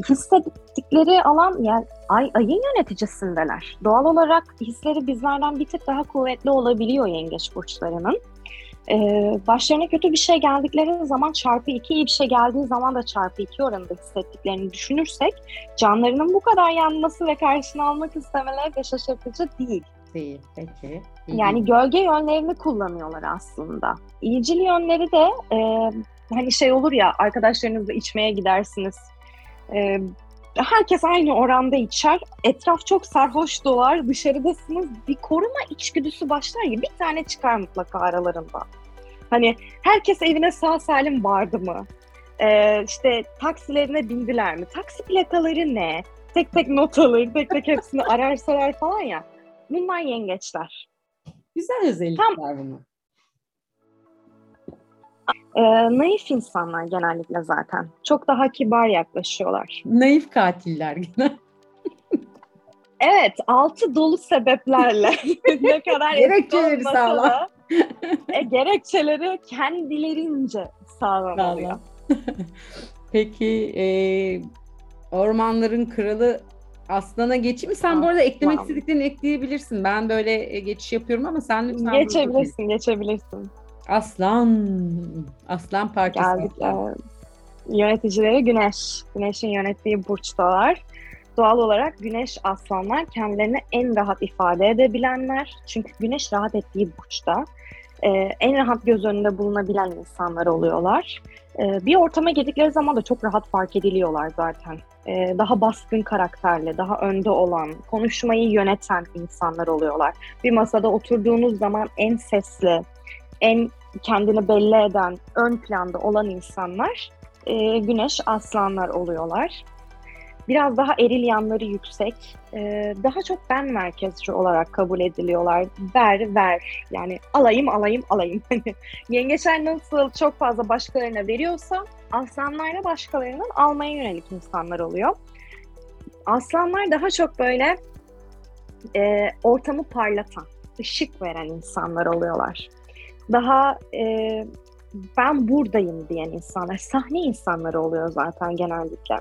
Hissettikleri 0.09 1.23
alan 1.23 1.63
yani 1.63 1.85
ay, 2.09 2.31
ayın 2.33 2.61
yöneticisindeler. 2.75 3.77
Doğal 3.83 4.05
olarak 4.05 4.43
hisleri 4.61 5.07
bizlerden 5.07 5.59
bir 5.59 5.65
tık 5.65 5.87
daha 5.87 6.03
kuvvetli 6.03 6.49
olabiliyor 6.49 7.07
yengeç 7.07 7.55
burçlarının. 7.55 8.21
Ee, 8.91 9.39
başlarına 9.47 9.87
kötü 9.87 10.11
bir 10.11 10.17
şey 10.17 10.37
geldikleri 10.37 11.05
zaman 11.05 11.31
çarpı 11.31 11.71
2, 11.71 11.93
iyi 11.93 12.05
bir 12.05 12.11
şey 12.11 12.27
geldiği 12.27 12.67
zaman 12.67 12.95
da 12.95 13.03
çarpı 13.03 13.41
2 13.41 13.63
oranında 13.63 13.93
hissettiklerini 13.93 14.73
düşünürsek 14.73 15.33
canlarının 15.77 16.33
bu 16.33 16.39
kadar 16.39 16.69
yanması 16.69 17.27
ve 17.27 17.35
karşına 17.35 17.89
almak 17.89 18.15
istemeleri 18.15 18.75
de 18.75 18.83
şaşırtıcı 18.83 19.49
değil. 19.59 19.83
Değil. 20.13 20.41
Peki. 20.55 21.01
Yani 21.27 21.65
gölge 21.65 21.99
yönlerini 21.99 22.55
kullanıyorlar 22.55 23.23
aslında. 23.35 23.95
İyicil 24.21 24.59
yönleri 24.59 25.11
de 25.11 25.29
e, 25.55 25.89
hani 26.33 26.51
şey 26.51 26.71
olur 26.71 26.91
ya 26.91 27.13
arkadaşlarınızla 27.17 27.93
içmeye 27.93 28.31
gidersiniz. 28.31 28.95
E, 29.73 29.99
herkes 30.55 31.03
aynı 31.03 31.35
oranda 31.35 31.75
içer. 31.75 32.19
Etraf 32.43 32.85
çok 32.85 33.05
sarhoş 33.05 33.63
dolar. 33.63 34.07
Dışarıdasınız. 34.07 34.87
Bir 35.07 35.15
koruma 35.15 35.59
içgüdüsü 35.69 36.29
başlar 36.29 36.63
ya. 36.63 36.81
Bir 36.81 36.97
tane 36.99 37.23
çıkar 37.23 37.55
mutlaka 37.55 37.99
aralarında. 37.99 38.59
Hani 39.29 39.55
herkes 39.81 40.21
evine 40.21 40.51
sağ 40.51 40.79
salim 40.79 41.23
vardı 41.23 41.59
mı? 41.59 41.85
E, 42.39 42.83
işte 42.83 43.23
taksilerine 43.39 44.09
bindiler 44.09 44.55
mi? 44.55 44.65
Taksi 44.65 45.03
plakaları 45.03 45.75
ne? 45.75 46.03
Tek 46.33 46.51
tek 46.51 46.67
not 46.67 46.99
alır, 46.99 47.29
tek 47.33 47.49
tek 47.49 47.67
hepsini 47.67 48.03
arar 48.03 48.35
sorar 48.35 48.73
falan 48.73 49.01
ya. 49.01 49.23
Bunlar 49.69 49.99
yengeçler. 49.99 50.89
Güzel 51.55 51.87
özellikler 51.87 52.57
bunlar. 52.57 52.79
E, 55.55 55.61
naif 55.97 56.31
insanlar 56.31 56.83
genellikle 56.83 57.43
zaten. 57.43 57.89
Çok 58.03 58.27
daha 58.27 58.51
kibar 58.51 58.87
yaklaşıyorlar. 58.87 59.81
Naif 59.85 60.29
katiller 60.31 60.95
gene. 60.97 61.37
Evet, 63.01 63.33
altı 63.47 63.95
dolu 63.95 64.17
sebeplerle 64.17 65.11
ne 65.61 65.81
kadar 65.81 66.13
Gerekçeleri 66.13 66.83
sağlam. 66.83 67.29
da, 67.29 67.49
e, 68.33 68.41
gerekçeleri 68.41 69.39
kendilerince 69.49 70.63
sağlam 70.99 71.39
oluyor. 71.39 71.69
Sağlam. 71.69 71.81
Peki 73.11 73.73
e, 73.77 73.85
ormanların 75.11 75.85
kralı 75.85 76.41
Aslan'a 76.89 77.35
geçeyim 77.35 77.71
mi? 77.71 77.75
Sen 77.75 78.01
bu 78.01 78.07
arada 78.07 78.21
eklemek 78.21 78.59
istediklerini 78.61 79.03
ekleyebilirsin. 79.03 79.83
Ben 79.83 80.09
böyle 80.09 80.55
e, 80.55 80.59
geçiş 80.59 80.93
yapıyorum 80.93 81.25
ama 81.25 81.41
sen 81.41 81.69
lütfen. 81.69 81.93
Geçebilirsin, 81.93 82.69
geçebilirsin. 82.69 83.49
Aslan. 83.87 84.69
Aslan 85.47 85.93
parçası. 85.93 86.37
Geldik. 86.37 86.51
aslan. 86.55 86.91
e, 86.91 87.77
yöneticileri 87.77 88.43
Güneş. 88.43 89.01
Güneş'in 89.15 89.47
yönettiği 89.49 90.07
burçtalar. 90.07 90.83
Doğal 91.37 91.57
olarak 91.57 91.97
Güneş 91.99 92.37
aslanlar 92.43 93.05
kendilerini 93.05 93.57
en 93.71 93.95
rahat 93.95 94.21
ifade 94.21 94.67
edebilenler. 94.67 95.55
Çünkü 95.67 95.91
Güneş 95.99 96.33
rahat 96.33 96.55
ettiği 96.55 96.89
burçta. 96.97 97.45
e, 98.03 98.09
en 98.39 98.57
rahat 98.57 98.85
göz 98.85 99.05
önünde 99.05 99.37
bulunabilen 99.37 99.91
insanlar 99.91 100.45
oluyorlar. 100.47 101.21
E, 101.59 101.85
bir 101.85 101.95
ortama 101.95 102.31
girdikleri 102.31 102.71
zaman 102.71 102.95
da 102.95 103.01
çok 103.01 103.23
rahat 103.23 103.47
fark 103.47 103.75
ediliyorlar 103.75 104.31
zaten. 104.37 104.77
E, 105.07 105.37
daha 105.37 105.61
baskın 105.61 106.01
karakterli, 106.01 106.77
daha 106.77 106.99
önde 106.99 107.29
olan, 107.29 107.73
konuşmayı 107.91 108.49
yöneten 108.49 109.05
insanlar 109.15 109.67
oluyorlar. 109.67 110.13
Bir 110.43 110.51
masada 110.51 110.87
oturduğunuz 110.91 111.57
zaman 111.57 111.87
en 111.97 112.17
sesli, 112.17 112.81
en 113.41 113.69
kendini 114.01 114.47
belli 114.47 114.85
eden, 114.89 115.17
ön 115.35 115.57
planda 115.57 115.97
olan 115.97 116.29
insanlar 116.29 117.09
e, 117.45 117.79
güneş 117.79 118.19
aslanlar 118.25 118.89
oluyorlar. 118.89 119.63
Biraz 120.49 120.77
daha 120.77 120.93
eril 120.99 121.23
yanları 121.23 121.65
yüksek, 121.65 122.15
e, 122.53 122.93
daha 123.03 123.23
çok 123.23 123.39
ben 123.49 123.73
merkezci 123.73 124.31
olarak 124.31 124.73
kabul 124.73 124.99
ediliyorlar. 124.99 125.65
Ver, 125.95 126.35
ver. 126.35 126.85
Yani 126.91 127.19
alayım, 127.33 127.69
alayım, 127.69 128.03
alayım. 128.09 128.41
Yengeçler 129.09 129.65
nasıl 129.65 130.09
çok 130.09 130.37
fazla 130.37 130.69
başkalarına 130.69 131.27
veriyorsa 131.27 131.85
aslanlar 132.11 132.77
da 132.79 132.83
başkalarından 132.83 133.49
almaya 133.55 133.91
yönelik 133.91 134.31
insanlar 134.31 134.79
oluyor. 134.79 135.15
Aslanlar 136.25 136.91
daha 136.91 137.09
çok 137.09 137.39
böyle 137.39 137.77
e, 138.95 139.29
ortamı 139.43 139.83
parlatan, 139.83 140.45
ışık 140.79 141.21
veren 141.21 141.47
insanlar 141.47 142.05
oluyorlar 142.05 142.69
daha 143.31 143.79
e, 143.93 144.47
ben 145.17 145.47
buradayım 145.47 146.09
diyen 146.09 146.29
insanlar, 146.29 146.77
sahne 146.77 147.19
insanları 147.19 147.81
oluyor 147.81 148.11
zaten 148.11 148.55
genellikle. 148.55 149.15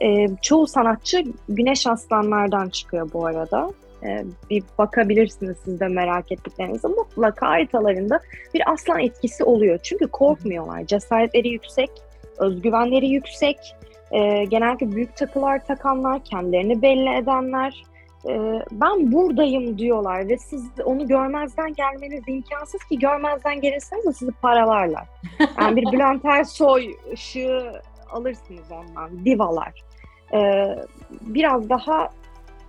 E, 0.00 0.28
çoğu 0.42 0.66
sanatçı 0.66 1.24
güneş 1.48 1.86
aslanlardan 1.86 2.68
çıkıyor 2.68 3.10
bu 3.12 3.26
arada. 3.26 3.70
E, 4.02 4.24
bir 4.50 4.62
bakabilirsiniz 4.78 5.56
siz 5.64 5.80
de 5.80 5.88
merak 5.88 6.32
ettiklerinizi. 6.32 6.88
Mutlaka 6.88 7.48
haritalarında 7.48 8.20
bir 8.54 8.72
aslan 8.72 9.00
etkisi 9.00 9.44
oluyor. 9.44 9.78
Çünkü 9.82 10.06
korkmuyorlar. 10.08 10.86
Cesaretleri 10.86 11.48
yüksek, 11.48 11.90
özgüvenleri 12.38 13.08
yüksek. 13.08 13.58
E, 14.10 14.44
genellikle 14.44 14.92
büyük 14.92 15.16
takılar 15.16 15.66
takanlar, 15.66 16.24
kendilerini 16.24 16.82
belli 16.82 17.16
edenler, 17.16 17.84
ben 18.72 19.12
buradayım 19.12 19.78
diyorlar 19.78 20.28
ve 20.28 20.38
siz 20.38 20.64
onu 20.84 21.08
görmezden 21.08 21.74
gelmeniz 21.74 22.22
imkansız 22.26 22.84
ki 22.84 22.98
görmezden 22.98 23.60
gelirseniz 23.60 24.06
de 24.06 24.12
sizi 24.12 24.32
paralarlar. 24.32 25.04
Yani 25.60 25.76
bir 25.76 25.92
Bülent 25.92 26.24
Ersoy 26.24 26.90
ışığı 27.12 27.72
alırsınız 28.12 28.70
ondan, 28.70 29.24
divalar. 29.24 29.84
E, 30.32 30.68
biraz 31.20 31.68
daha 31.68 32.10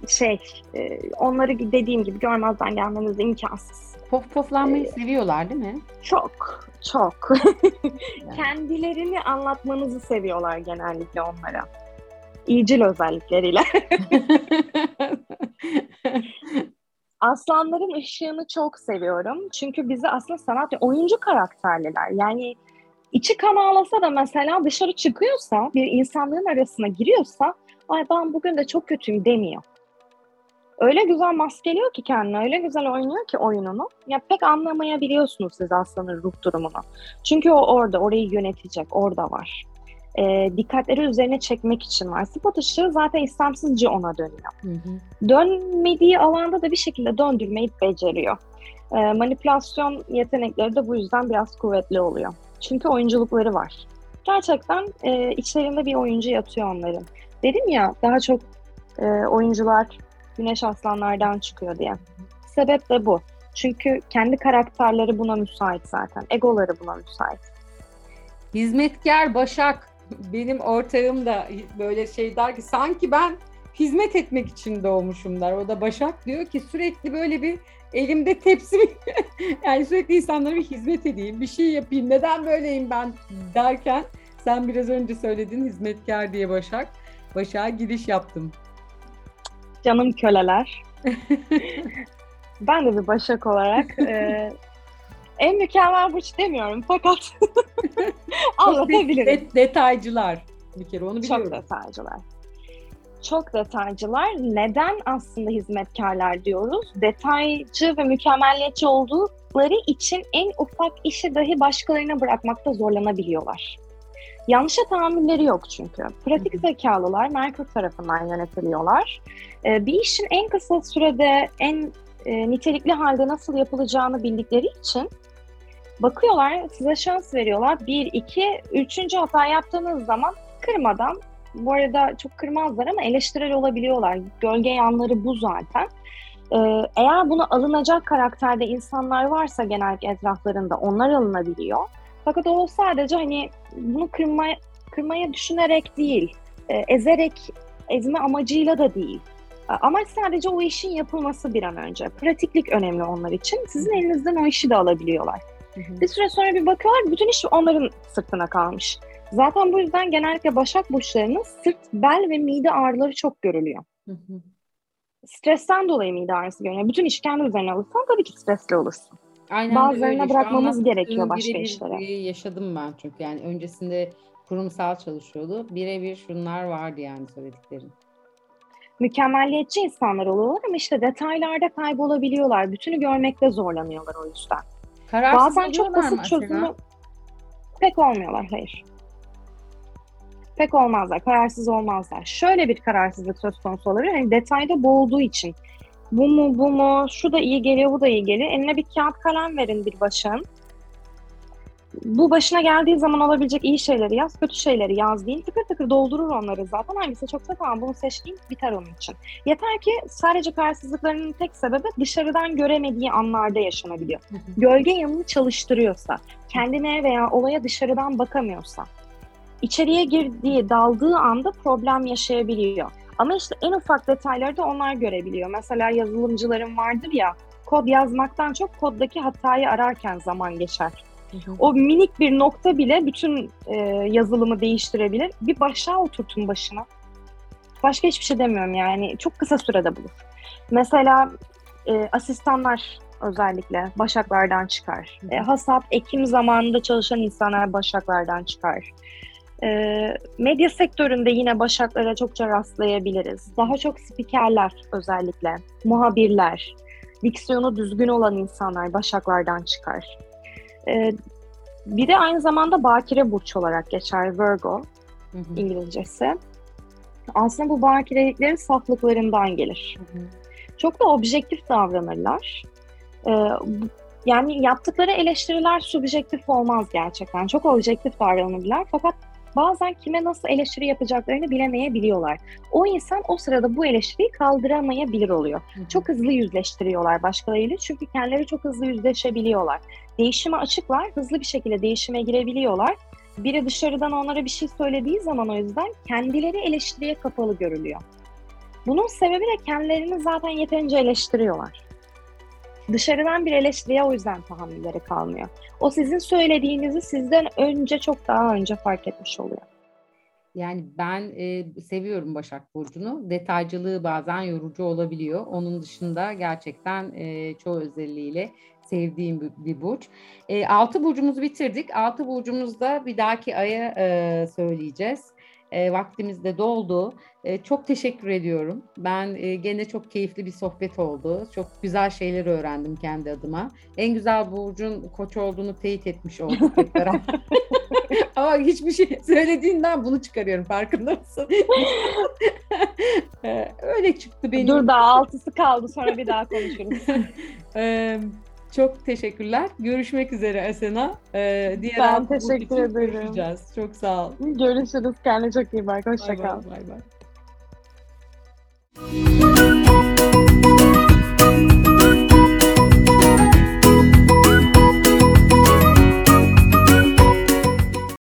şey, 0.07 0.39
e, 0.75 1.11
onları 1.11 1.71
dediğim 1.71 2.03
gibi 2.03 2.19
görmezden 2.19 2.75
gelmeniz 2.75 3.19
imkansız. 3.19 3.95
Pof 4.09 4.33
poflanmayı 4.33 4.91
seviyorlar 4.91 5.49
değil 5.49 5.61
mi? 5.61 5.79
Çok, 6.01 6.65
çok. 6.91 7.15
Kendilerini 8.35 9.19
anlatmanızı 9.19 9.99
seviyorlar 9.99 10.57
genellikle 10.57 11.21
onlara. 11.21 11.63
İyicil 12.47 12.81
özellikleriyle. 12.81 13.59
Aslanların 17.19 17.99
ışığını 17.99 18.47
çok 18.47 18.79
seviyorum. 18.79 19.49
Çünkü 19.49 19.89
bizi 19.89 20.09
aslında 20.09 20.37
sanat 20.37 20.73
oyuncu 20.81 21.19
karakterliler. 21.19 22.11
Yani 22.11 22.55
içi 23.13 23.37
kan 23.37 23.55
ağlasa 23.55 24.01
da 24.01 24.09
mesela 24.09 24.63
dışarı 24.63 24.91
çıkıyorsa, 24.91 25.71
bir 25.75 25.85
insanlığın 25.91 26.45
arasına 26.45 26.87
giriyorsa, 26.87 27.53
ay 27.89 28.05
ben 28.09 28.33
bugün 28.33 28.57
de 28.57 28.67
çok 28.67 28.87
kötüyüm 28.87 29.25
demiyor. 29.25 29.63
Öyle 30.79 31.03
güzel 31.03 31.33
maskeliyor 31.33 31.93
ki 31.93 32.01
kendini, 32.01 32.37
öyle 32.37 32.57
güzel 32.57 32.91
oynuyor 32.91 33.27
ki 33.27 33.37
oyununu. 33.37 33.89
Ya 34.07 34.19
pek 34.29 34.43
anlamayabiliyorsunuz 34.43 35.53
siz 35.55 35.71
aslanın 35.71 36.23
ruh 36.23 36.33
durumunu. 36.41 36.81
Çünkü 37.23 37.51
o 37.51 37.75
orada, 37.75 37.99
orayı 37.99 38.29
yönetecek, 38.29 38.87
orada 38.91 39.31
var. 39.31 39.63
Ee, 40.19 40.51
dikkatleri 40.57 41.01
üzerine 41.01 41.39
çekmek 41.39 41.83
için 41.83 42.11
var. 42.11 42.25
Sıfat 42.25 42.57
ışığı 42.57 42.91
zaten 42.91 43.23
istemsizce 43.23 43.89
ona 43.89 44.17
dönüyor. 44.17 44.53
Hı 44.61 44.69
hı. 44.69 45.29
Dönmediği 45.29 46.19
alanda 46.19 46.61
da 46.61 46.71
bir 46.71 46.75
şekilde 46.75 47.17
döndürmeyi 47.17 47.69
beceriyor. 47.81 48.37
Ee, 48.91 49.13
manipülasyon 49.13 50.03
yetenekleri 50.09 50.75
de 50.75 50.87
bu 50.87 50.95
yüzden 50.95 51.29
biraz 51.29 51.57
kuvvetli 51.57 52.01
oluyor. 52.01 52.33
Çünkü 52.63 52.87
oyunculukları 52.87 53.53
var. 53.53 53.87
Gerçekten 54.23 54.87
e, 55.03 55.31
içlerinde 55.31 55.85
bir 55.85 55.95
oyuncu 55.95 56.29
yatıyor 56.29 56.75
onların. 56.75 57.03
Dedim 57.43 57.69
ya 57.69 57.93
daha 58.01 58.19
çok 58.19 58.41
e, 58.99 59.05
oyuncular 59.05 59.87
güneş 60.37 60.63
aslanlardan 60.63 61.39
çıkıyor 61.39 61.77
diye. 61.77 61.93
Sebep 62.55 62.89
de 62.89 63.05
bu. 63.05 63.21
Çünkü 63.55 63.99
kendi 64.09 64.37
karakterleri 64.37 65.19
buna 65.19 65.35
müsait 65.35 65.81
zaten. 65.85 66.25
Egoları 66.29 66.79
buna 66.79 66.95
müsait. 66.95 67.39
Hizmetkar 68.53 69.33
Başak 69.33 69.89
benim 70.33 70.59
ortağım 70.59 71.25
da 71.25 71.47
böyle 71.79 72.07
şey 72.07 72.35
der 72.35 72.55
ki 72.55 72.61
sanki 72.61 73.11
ben 73.11 73.37
hizmet 73.79 74.15
etmek 74.15 74.47
için 74.47 74.83
doğmuşum 74.83 75.41
der. 75.41 75.51
O 75.51 75.67
da 75.67 75.81
Başak 75.81 76.25
diyor 76.25 76.45
ki 76.45 76.59
sürekli 76.59 77.13
böyle 77.13 77.41
bir 77.41 77.59
elimde 77.93 78.39
tepsi 78.39 78.77
yani 79.65 79.85
sürekli 79.85 80.15
insanlara 80.15 80.55
bir 80.55 80.63
hizmet 80.63 81.05
edeyim, 81.05 81.41
bir 81.41 81.47
şey 81.47 81.69
yapayım. 81.69 82.09
Neden 82.09 82.45
böyleyim 82.45 82.89
ben 82.89 83.13
derken 83.55 84.03
sen 84.43 84.67
biraz 84.67 84.89
önce 84.89 85.15
söyledin 85.15 85.65
hizmetkar 85.65 86.33
diye 86.33 86.49
Başak. 86.49 86.87
Başak'a 87.35 87.69
giriş 87.69 88.07
yaptım. 88.07 88.51
Canım 89.83 90.11
köleler. 90.11 90.83
ben 92.61 92.85
de 92.85 92.97
bir 93.01 93.07
başak 93.07 93.47
olarak 93.47 93.99
e, 93.99 94.53
en 95.39 95.57
mükemmel 95.57 96.13
burç 96.13 96.37
demiyorum 96.37 96.83
fakat 96.87 97.17
anlatabilirim. 98.57 99.25
Det- 99.27 99.55
detaycılar 99.55 100.45
bir 100.75 100.87
kere 100.87 101.05
onu 101.05 101.21
Çok 101.21 101.37
biliyorum. 101.39 101.51
detaycılar. 101.51 102.19
Çok 103.23 103.53
detaycılar. 103.53 104.29
Neden 104.39 104.99
aslında 105.05 105.49
hizmetkarlar 105.49 106.45
diyoruz? 106.45 106.93
Detaycı 106.95 107.97
ve 107.97 108.03
mükemmeliyetçi 108.03 108.87
oldukları 108.87 109.73
için 109.87 110.23
en 110.33 110.51
ufak 110.57 110.91
işi 111.03 111.35
dahi 111.35 111.59
başkalarına 111.59 112.21
bırakmakta 112.21 112.73
zorlanabiliyorlar. 112.73 113.77
Yanlışa 114.47 114.81
tahammülleri 114.89 115.43
yok 115.43 115.69
çünkü. 115.69 116.03
Pratik 116.25 116.59
zekalılar 116.59 117.29
Merkür 117.29 117.65
tarafından 117.65 118.27
yönetiliyorlar. 118.27 119.21
Ee, 119.65 119.85
bir 119.85 120.01
işin 120.01 120.27
en 120.29 120.47
kısa 120.47 120.81
sürede 120.81 121.49
en 121.59 121.91
e, 122.25 122.49
nitelikli 122.49 122.91
halde 122.91 123.27
nasıl 123.27 123.57
yapılacağını 123.57 124.23
bildikleri 124.23 124.67
için 124.79 125.09
bakıyorlar, 125.99 126.63
size 126.77 126.95
şans 126.95 127.33
veriyorlar. 127.33 127.87
Bir, 127.87 128.09
iki, 128.13 128.61
üçüncü 128.71 129.17
hata 129.17 129.45
yaptığınız 129.45 130.05
zaman 130.05 130.33
kırmadan, 130.61 131.21
bu 131.55 131.73
arada 131.73 132.17
çok 132.17 132.37
kırmazlar 132.37 132.87
ama 132.87 133.03
eleştirel 133.03 133.53
olabiliyorlar. 133.53 134.19
Gölge 134.39 134.69
yanları 134.69 135.23
bu 135.23 135.35
zaten. 135.35 135.87
Ee, 136.51 136.57
eğer 136.95 137.29
bunu 137.29 137.47
alınacak 137.49 138.05
karakterde 138.05 138.65
insanlar 138.65 139.25
varsa 139.25 139.63
genellikle 139.63 140.09
etraflarında 140.09 140.77
onlar 140.77 141.09
alınabiliyor. 141.09 141.79
Fakat 142.25 142.47
o 142.47 142.67
sadece 142.67 143.15
hani 143.15 143.49
bunu 143.77 144.07
kırmaya, 144.07 144.55
kırmaya 144.91 145.33
düşünerek 145.33 145.97
değil, 145.97 146.35
e, 146.69 146.83
ezerek, 146.87 147.33
ezme 147.89 148.19
amacıyla 148.19 148.77
da 148.77 148.95
değil. 148.95 149.19
Amaç 149.67 150.07
sadece 150.07 150.49
o 150.49 150.61
işin 150.61 150.89
yapılması 150.89 151.53
bir 151.53 151.63
an 151.63 151.77
önce. 151.77 152.09
Pratiklik 152.09 152.69
önemli 152.69 153.03
onlar 153.03 153.31
için. 153.31 153.65
Sizin 153.67 153.93
elinizden 153.93 154.35
o 154.35 154.45
işi 154.45 154.69
de 154.69 154.75
alabiliyorlar. 154.75 155.41
Hı 155.73 155.81
hı. 155.81 156.01
Bir 156.01 156.07
süre 156.07 156.29
sonra 156.29 156.53
bir 156.53 156.65
bakıyorlar 156.65 157.11
bütün 157.11 157.29
iş 157.29 157.45
onların 157.51 157.89
sırtına 158.11 158.47
kalmış. 158.47 158.99
Zaten 159.33 159.73
bu 159.73 159.79
yüzden 159.79 160.11
genellikle 160.11 160.55
başak 160.55 160.91
burçlarının 160.91 161.43
sırt, 161.43 161.77
bel 161.93 162.29
ve 162.29 162.37
mide 162.37 162.71
ağrıları 162.71 163.13
çok 163.15 163.41
görülüyor. 163.41 163.83
Hı 164.07 164.11
hı. 164.11 164.41
Stresten 165.25 165.89
dolayı 165.89 166.13
mide 166.13 166.33
ağrısı 166.33 166.63
görünüyor. 166.63 166.87
Bütün 166.87 167.05
işi 167.05 167.21
kendi 167.21 167.43
üzerine 167.43 167.71
alırsan 167.71 168.05
tabii 168.07 168.23
ki 168.23 168.39
stresli 168.39 168.75
olursun. 168.75 169.19
Aynen 169.49 169.75
Bazılarına 169.75 170.29
bırakmamız 170.29 170.83
gerekiyor 170.83 171.29
başka 171.29 171.57
işlere. 171.57 172.03
yaşadım 172.03 172.75
ben 172.75 172.93
çünkü 173.01 173.23
yani 173.23 173.39
öncesinde 173.41 174.09
kurumsal 174.49 174.95
çalışıyordu. 174.95 175.67
Birebir 175.69 176.15
şunlar 176.15 176.63
vardı 176.63 177.01
yani 177.01 177.27
söylediklerin. 177.35 177.91
Mükemmelliyetçi 178.99 179.79
insanlar 179.79 180.25
oluyorlar 180.25 180.61
ama 180.67 180.75
işte 180.75 181.01
detaylarda 181.01 181.69
kaybolabiliyorlar. 181.69 182.71
Bütünü 182.71 182.99
görmekte 182.99 183.51
zorlanıyorlar 183.51 184.15
o 184.23 184.27
yüzden. 184.27 184.59
Kararsız 185.11 185.55
Bazen 185.55 185.71
çok 185.71 185.95
basit 185.95 186.25
çözümü 186.25 186.73
pek 187.79 187.97
olmuyorlar. 187.99 188.47
Hayır. 188.51 188.83
Pek 190.55 190.73
olmazlar. 190.73 191.23
Kararsız 191.23 191.67
olmazlar. 191.67 192.25
Şöyle 192.25 192.69
bir 192.69 192.75
kararsızlık 192.75 193.39
söz 193.39 193.59
konusu 193.59 193.89
olabilir. 193.89 194.13
Hani 194.13 194.31
detayda 194.31 194.83
boğulduğu 194.83 195.21
için. 195.21 195.55
Bu 196.11 196.27
mu 196.27 196.57
bu 196.57 196.69
mu 196.69 197.07
şu 197.11 197.31
da 197.31 197.39
iyi 197.39 197.61
geliyor 197.61 197.91
bu 197.91 198.01
da 198.01 198.07
iyi 198.07 198.23
geliyor. 198.23 198.51
Eline 198.51 198.77
bir 198.77 198.85
kağıt 198.95 199.19
kalem 199.19 199.57
verin 199.57 199.85
bir 199.85 199.99
başın. 199.99 200.45
Bu 202.05 202.31
başına 202.31 202.61
geldiği 202.61 202.99
zaman 202.99 203.19
olabilecek 203.19 203.65
iyi 203.65 203.79
şeyleri 203.79 204.15
yaz, 204.15 204.39
kötü 204.39 204.55
şeyleri 204.55 204.95
yaz 204.95 205.27
deyin. 205.27 205.41
Tıkır 205.41 205.63
tıkır 205.63 205.89
doldurur 205.89 206.29
onları 206.29 206.65
zaten. 206.65 206.95
Hangisi 206.95 207.27
çoksa 207.27 207.55
tamam 207.55 207.81
bunu 207.81 207.93
seçtiğin 207.93 208.39
biter 208.49 208.71
onun 208.71 208.93
için. 208.97 209.15
Yeter 209.45 209.77
ki 209.81 209.91
sadece 210.09 210.51
kararsızlıklarının 210.51 211.31
tek 211.31 211.55
sebebi 211.55 211.87
dışarıdan 211.99 212.55
göremediği 212.55 213.11
anlarda 213.11 213.59
yaşanabiliyor 213.59 214.19
gölge 214.57 214.91
yanını 214.91 215.23
çalıştırıyorsa, 215.23 216.17
kendine 216.49 217.03
veya 217.03 217.29
olaya 217.29 217.63
dışarıdan 217.63 218.19
bakamıyorsa, 218.19 218.85
içeriye 219.63 220.03
girdiği, 220.03 220.69
daldığı 220.69 221.15
anda 221.17 221.51
problem 221.63 222.05
yaşayabiliyor. 222.05 222.91
Ama 223.17 223.35
işte 223.35 223.55
en 223.61 223.71
ufak 223.71 224.07
detayları 224.07 224.57
da 224.57 224.63
onlar 224.65 224.93
görebiliyor. 224.93 225.49
Mesela 225.49 225.89
yazılımcıların 225.89 226.77
vardır 226.77 227.11
ya, 227.11 227.33
kod 227.65 227.87
yazmaktan 227.87 228.53
çok 228.53 228.79
koddaki 228.79 229.19
hatayı 229.19 229.69
ararken 229.69 230.19
zaman 230.19 230.59
geçer. 230.59 230.91
O 231.59 231.73
minik 231.73 232.19
bir 232.19 232.39
nokta 232.39 232.77
bile 232.77 233.05
bütün 233.05 233.51
e, 233.67 233.75
yazılımı 234.11 234.59
değiştirebilir. 234.59 235.31
Bir 235.41 235.59
başa 235.59 235.97
oturtun 235.97 236.47
başına. 236.47 236.85
Başka 237.83 238.07
hiçbir 238.07 238.25
şey 238.25 238.39
demiyorum 238.39 238.73
yani. 238.73 239.17
Çok 239.17 239.39
kısa 239.39 239.57
sürede 239.57 239.95
bulur. 239.95 240.11
Mesela 240.71 241.31
e, 241.87 242.09
asistanlar 242.11 242.99
özellikle 243.21 243.91
başaklardan 243.95 244.67
çıkar. 244.67 245.19
E, 245.31 245.37
hasat, 245.37 245.83
ekim 245.91 246.25
zamanında 246.25 246.81
çalışan 246.81 247.19
insanlar 247.19 247.73
başaklardan 247.73 248.43
çıkar. 248.43 248.91
E, 249.63 249.67
medya 250.37 250.69
sektöründe 250.69 251.31
yine 251.31 251.59
başaklara 251.59 252.15
çokça 252.15 252.47
rastlayabiliriz. 252.47 253.57
Daha 253.57 253.77
çok 253.77 253.99
spikerler 253.99 254.71
özellikle, 254.91 255.55
muhabirler, 255.85 256.75
diksiyonu 257.23 257.75
düzgün 257.75 258.07
olan 258.07 258.37
insanlar 258.37 258.93
başaklardan 258.93 259.63
çıkar. 259.63 260.17
E, 260.87 261.11
bir 261.85 262.07
de 262.07 262.17
aynı 262.17 262.41
zamanda 262.41 262.83
bakire 262.83 263.31
burç 263.31 263.55
olarak 263.55 263.89
geçer 263.89 264.39
Virgo 264.39 264.81
Hı 265.31 265.37
hı. 265.37 265.59
İngilizcesi. 265.59 266.37
Aslında 267.35 267.69
bu 267.69 267.81
bakireliklerin 267.81 268.55
saflıklarından 268.55 269.55
gelir. 269.55 269.97
Hı 269.99 270.19
hı. 270.19 270.23
Çok 270.77 270.99
da 270.99 271.05
objektif 271.05 271.69
davranırlar. 271.69 272.63
Ee, 273.27 273.49
yani 274.25 274.63
yaptıkları 274.63 275.11
eleştiriler 275.11 275.79
subjektif 275.79 276.49
olmaz 276.49 276.87
gerçekten. 276.93 277.47
Çok 277.47 277.65
objektif 277.65 278.19
davranırlar 278.19 278.85
fakat 278.91 279.15
bazen 279.55 279.93
kime 279.93 280.23
nasıl 280.23 280.49
eleştiri 280.49 280.85
yapacaklarını 280.85 281.49
bilemeyebiliyorlar. 281.49 282.37
O 282.71 282.85
insan 282.85 283.23
o 283.27 283.37
sırada 283.37 283.75
bu 283.75 283.85
eleştiriyi 283.85 284.31
kaldıramayabilir 284.31 285.29
oluyor. 285.29 285.61
Çok 285.89 286.09
hızlı 286.09 286.31
yüzleştiriyorlar 286.31 287.23
başkalarıyla 287.23 287.77
çünkü 287.77 288.05
kendileri 288.05 288.45
çok 288.45 288.63
hızlı 288.63 288.85
yüzleşebiliyorlar. 288.85 289.79
Değişime 290.19 290.57
açıklar, 290.57 291.11
hızlı 291.15 291.39
bir 291.39 291.45
şekilde 291.45 291.81
değişime 291.81 292.21
girebiliyorlar. 292.21 292.95
Biri 293.37 293.65
dışarıdan 293.65 294.11
onlara 294.11 294.45
bir 294.45 294.49
şey 294.49 294.67
söylediği 294.67 295.19
zaman 295.19 295.49
o 295.49 295.55
yüzden 295.55 295.93
kendileri 296.07 296.57
eleştiriye 296.57 297.13
kapalı 297.15 297.57
görülüyor. 297.57 298.01
Bunun 298.87 299.07
sebebi 299.07 299.43
de 299.43 299.63
kendilerini 299.65 300.19
zaten 300.19 300.49
yeterince 300.49 300.97
eleştiriyorlar. 300.97 301.81
Dışarıdan 302.91 303.45
bir 303.45 303.51
eleştiriye 303.51 304.03
o 304.03 304.13
yüzden 304.13 304.41
tahammülleri 304.41 304.99
kalmıyor. 304.99 305.49
O 305.79 305.89
sizin 305.89 306.17
söylediğinizi 306.17 307.01
sizden 307.01 307.47
önce 307.57 307.99
çok 307.99 308.27
daha 308.27 308.53
önce 308.53 308.75
fark 308.75 309.07
etmiş 309.07 309.39
oluyor. 309.39 309.61
Yani 310.55 310.85
ben 310.97 311.31
e, 311.35 311.65
seviyorum 311.81 312.35
Başak 312.35 312.75
Burcu'nu. 312.75 313.29
Detaycılığı 313.29 314.03
bazen 314.03 314.41
yorucu 314.41 314.83
olabiliyor. 314.83 315.47
Onun 315.47 315.81
dışında 315.81 316.33
gerçekten 316.33 317.11
e, 317.15 317.53
çoğu 317.53 317.79
özelliğiyle 317.79 318.51
sevdiğim 318.85 319.41
bir, 319.41 319.51
bir 319.57 319.81
burç. 319.81 320.07
E, 320.49 320.67
altı 320.67 321.03
burcumuzu 321.03 321.41
bitirdik. 321.41 321.95
Altı 321.95 322.27
burcumuzda 322.27 323.05
bir 323.05 323.17
dahaki 323.17 323.57
aya 323.57 323.93
e, 323.97 324.47
söyleyeceğiz. 324.47 325.33
E, 325.71 325.91
vaktimiz 325.91 326.43
de 326.43 326.57
doldu. 326.57 327.13
Çok 327.63 327.87
teşekkür 327.87 328.27
ediyorum. 328.27 328.81
Ben 328.97 329.35
gene 329.61 329.85
çok 329.85 330.11
keyifli 330.11 330.45
bir 330.45 330.51
sohbet 330.51 330.99
oldu. 330.99 331.47
Çok 331.55 331.67
güzel 331.81 332.09
şeyler 332.09 332.45
öğrendim 332.45 332.95
kendi 332.95 333.31
adıma. 333.31 333.71
En 333.97 334.13
güzel 334.13 334.51
burcun 334.51 335.09
koç 335.17 335.37
olduğunu 335.37 335.75
teyit 335.75 336.07
etmiş 336.07 336.41
olduk 336.41 336.71
hep 336.77 336.95
beraber. 336.95 337.21
Ama 338.35 338.57
hiçbir 338.57 338.91
şey 338.91 339.19
söylediğinden 339.27 340.05
bunu 340.05 340.21
çıkarıyorum 340.21 340.63
farkında 340.63 341.15
mısın? 341.15 341.47
Öyle 343.81 344.17
çıktı 344.17 344.51
benim. 344.51 344.67
Dur 344.67 344.87
daha 344.87 345.03
altısı 345.03 345.51
kaldı 345.51 345.87
sonra 345.87 346.17
bir 346.17 346.27
daha 346.27 346.47
konuşuruz. 346.47 347.03
Çok 348.75 349.05
teşekkürler. 349.05 349.69
Görüşmek 349.79 350.33
üzere 350.33 350.69
Asena. 350.69 351.15
Ee, 351.35 351.77
diğer 351.81 351.97
Ben 351.99 352.25
teşekkür 352.25 352.77
ederim. 352.77 353.11
Görüşeceğiz. 353.11 353.61
Çok 353.75 353.95
sağ 353.95 354.27
ol. 354.27 354.31
Görüşürüz. 354.39 355.15
Kendine 355.23 355.51
çok 355.51 355.73
iyi 355.73 355.87
bak. 355.87 356.05
Hoşça 356.05 356.37
Bay 356.37 356.63
bay. 356.89 356.99
Música 358.95 360.12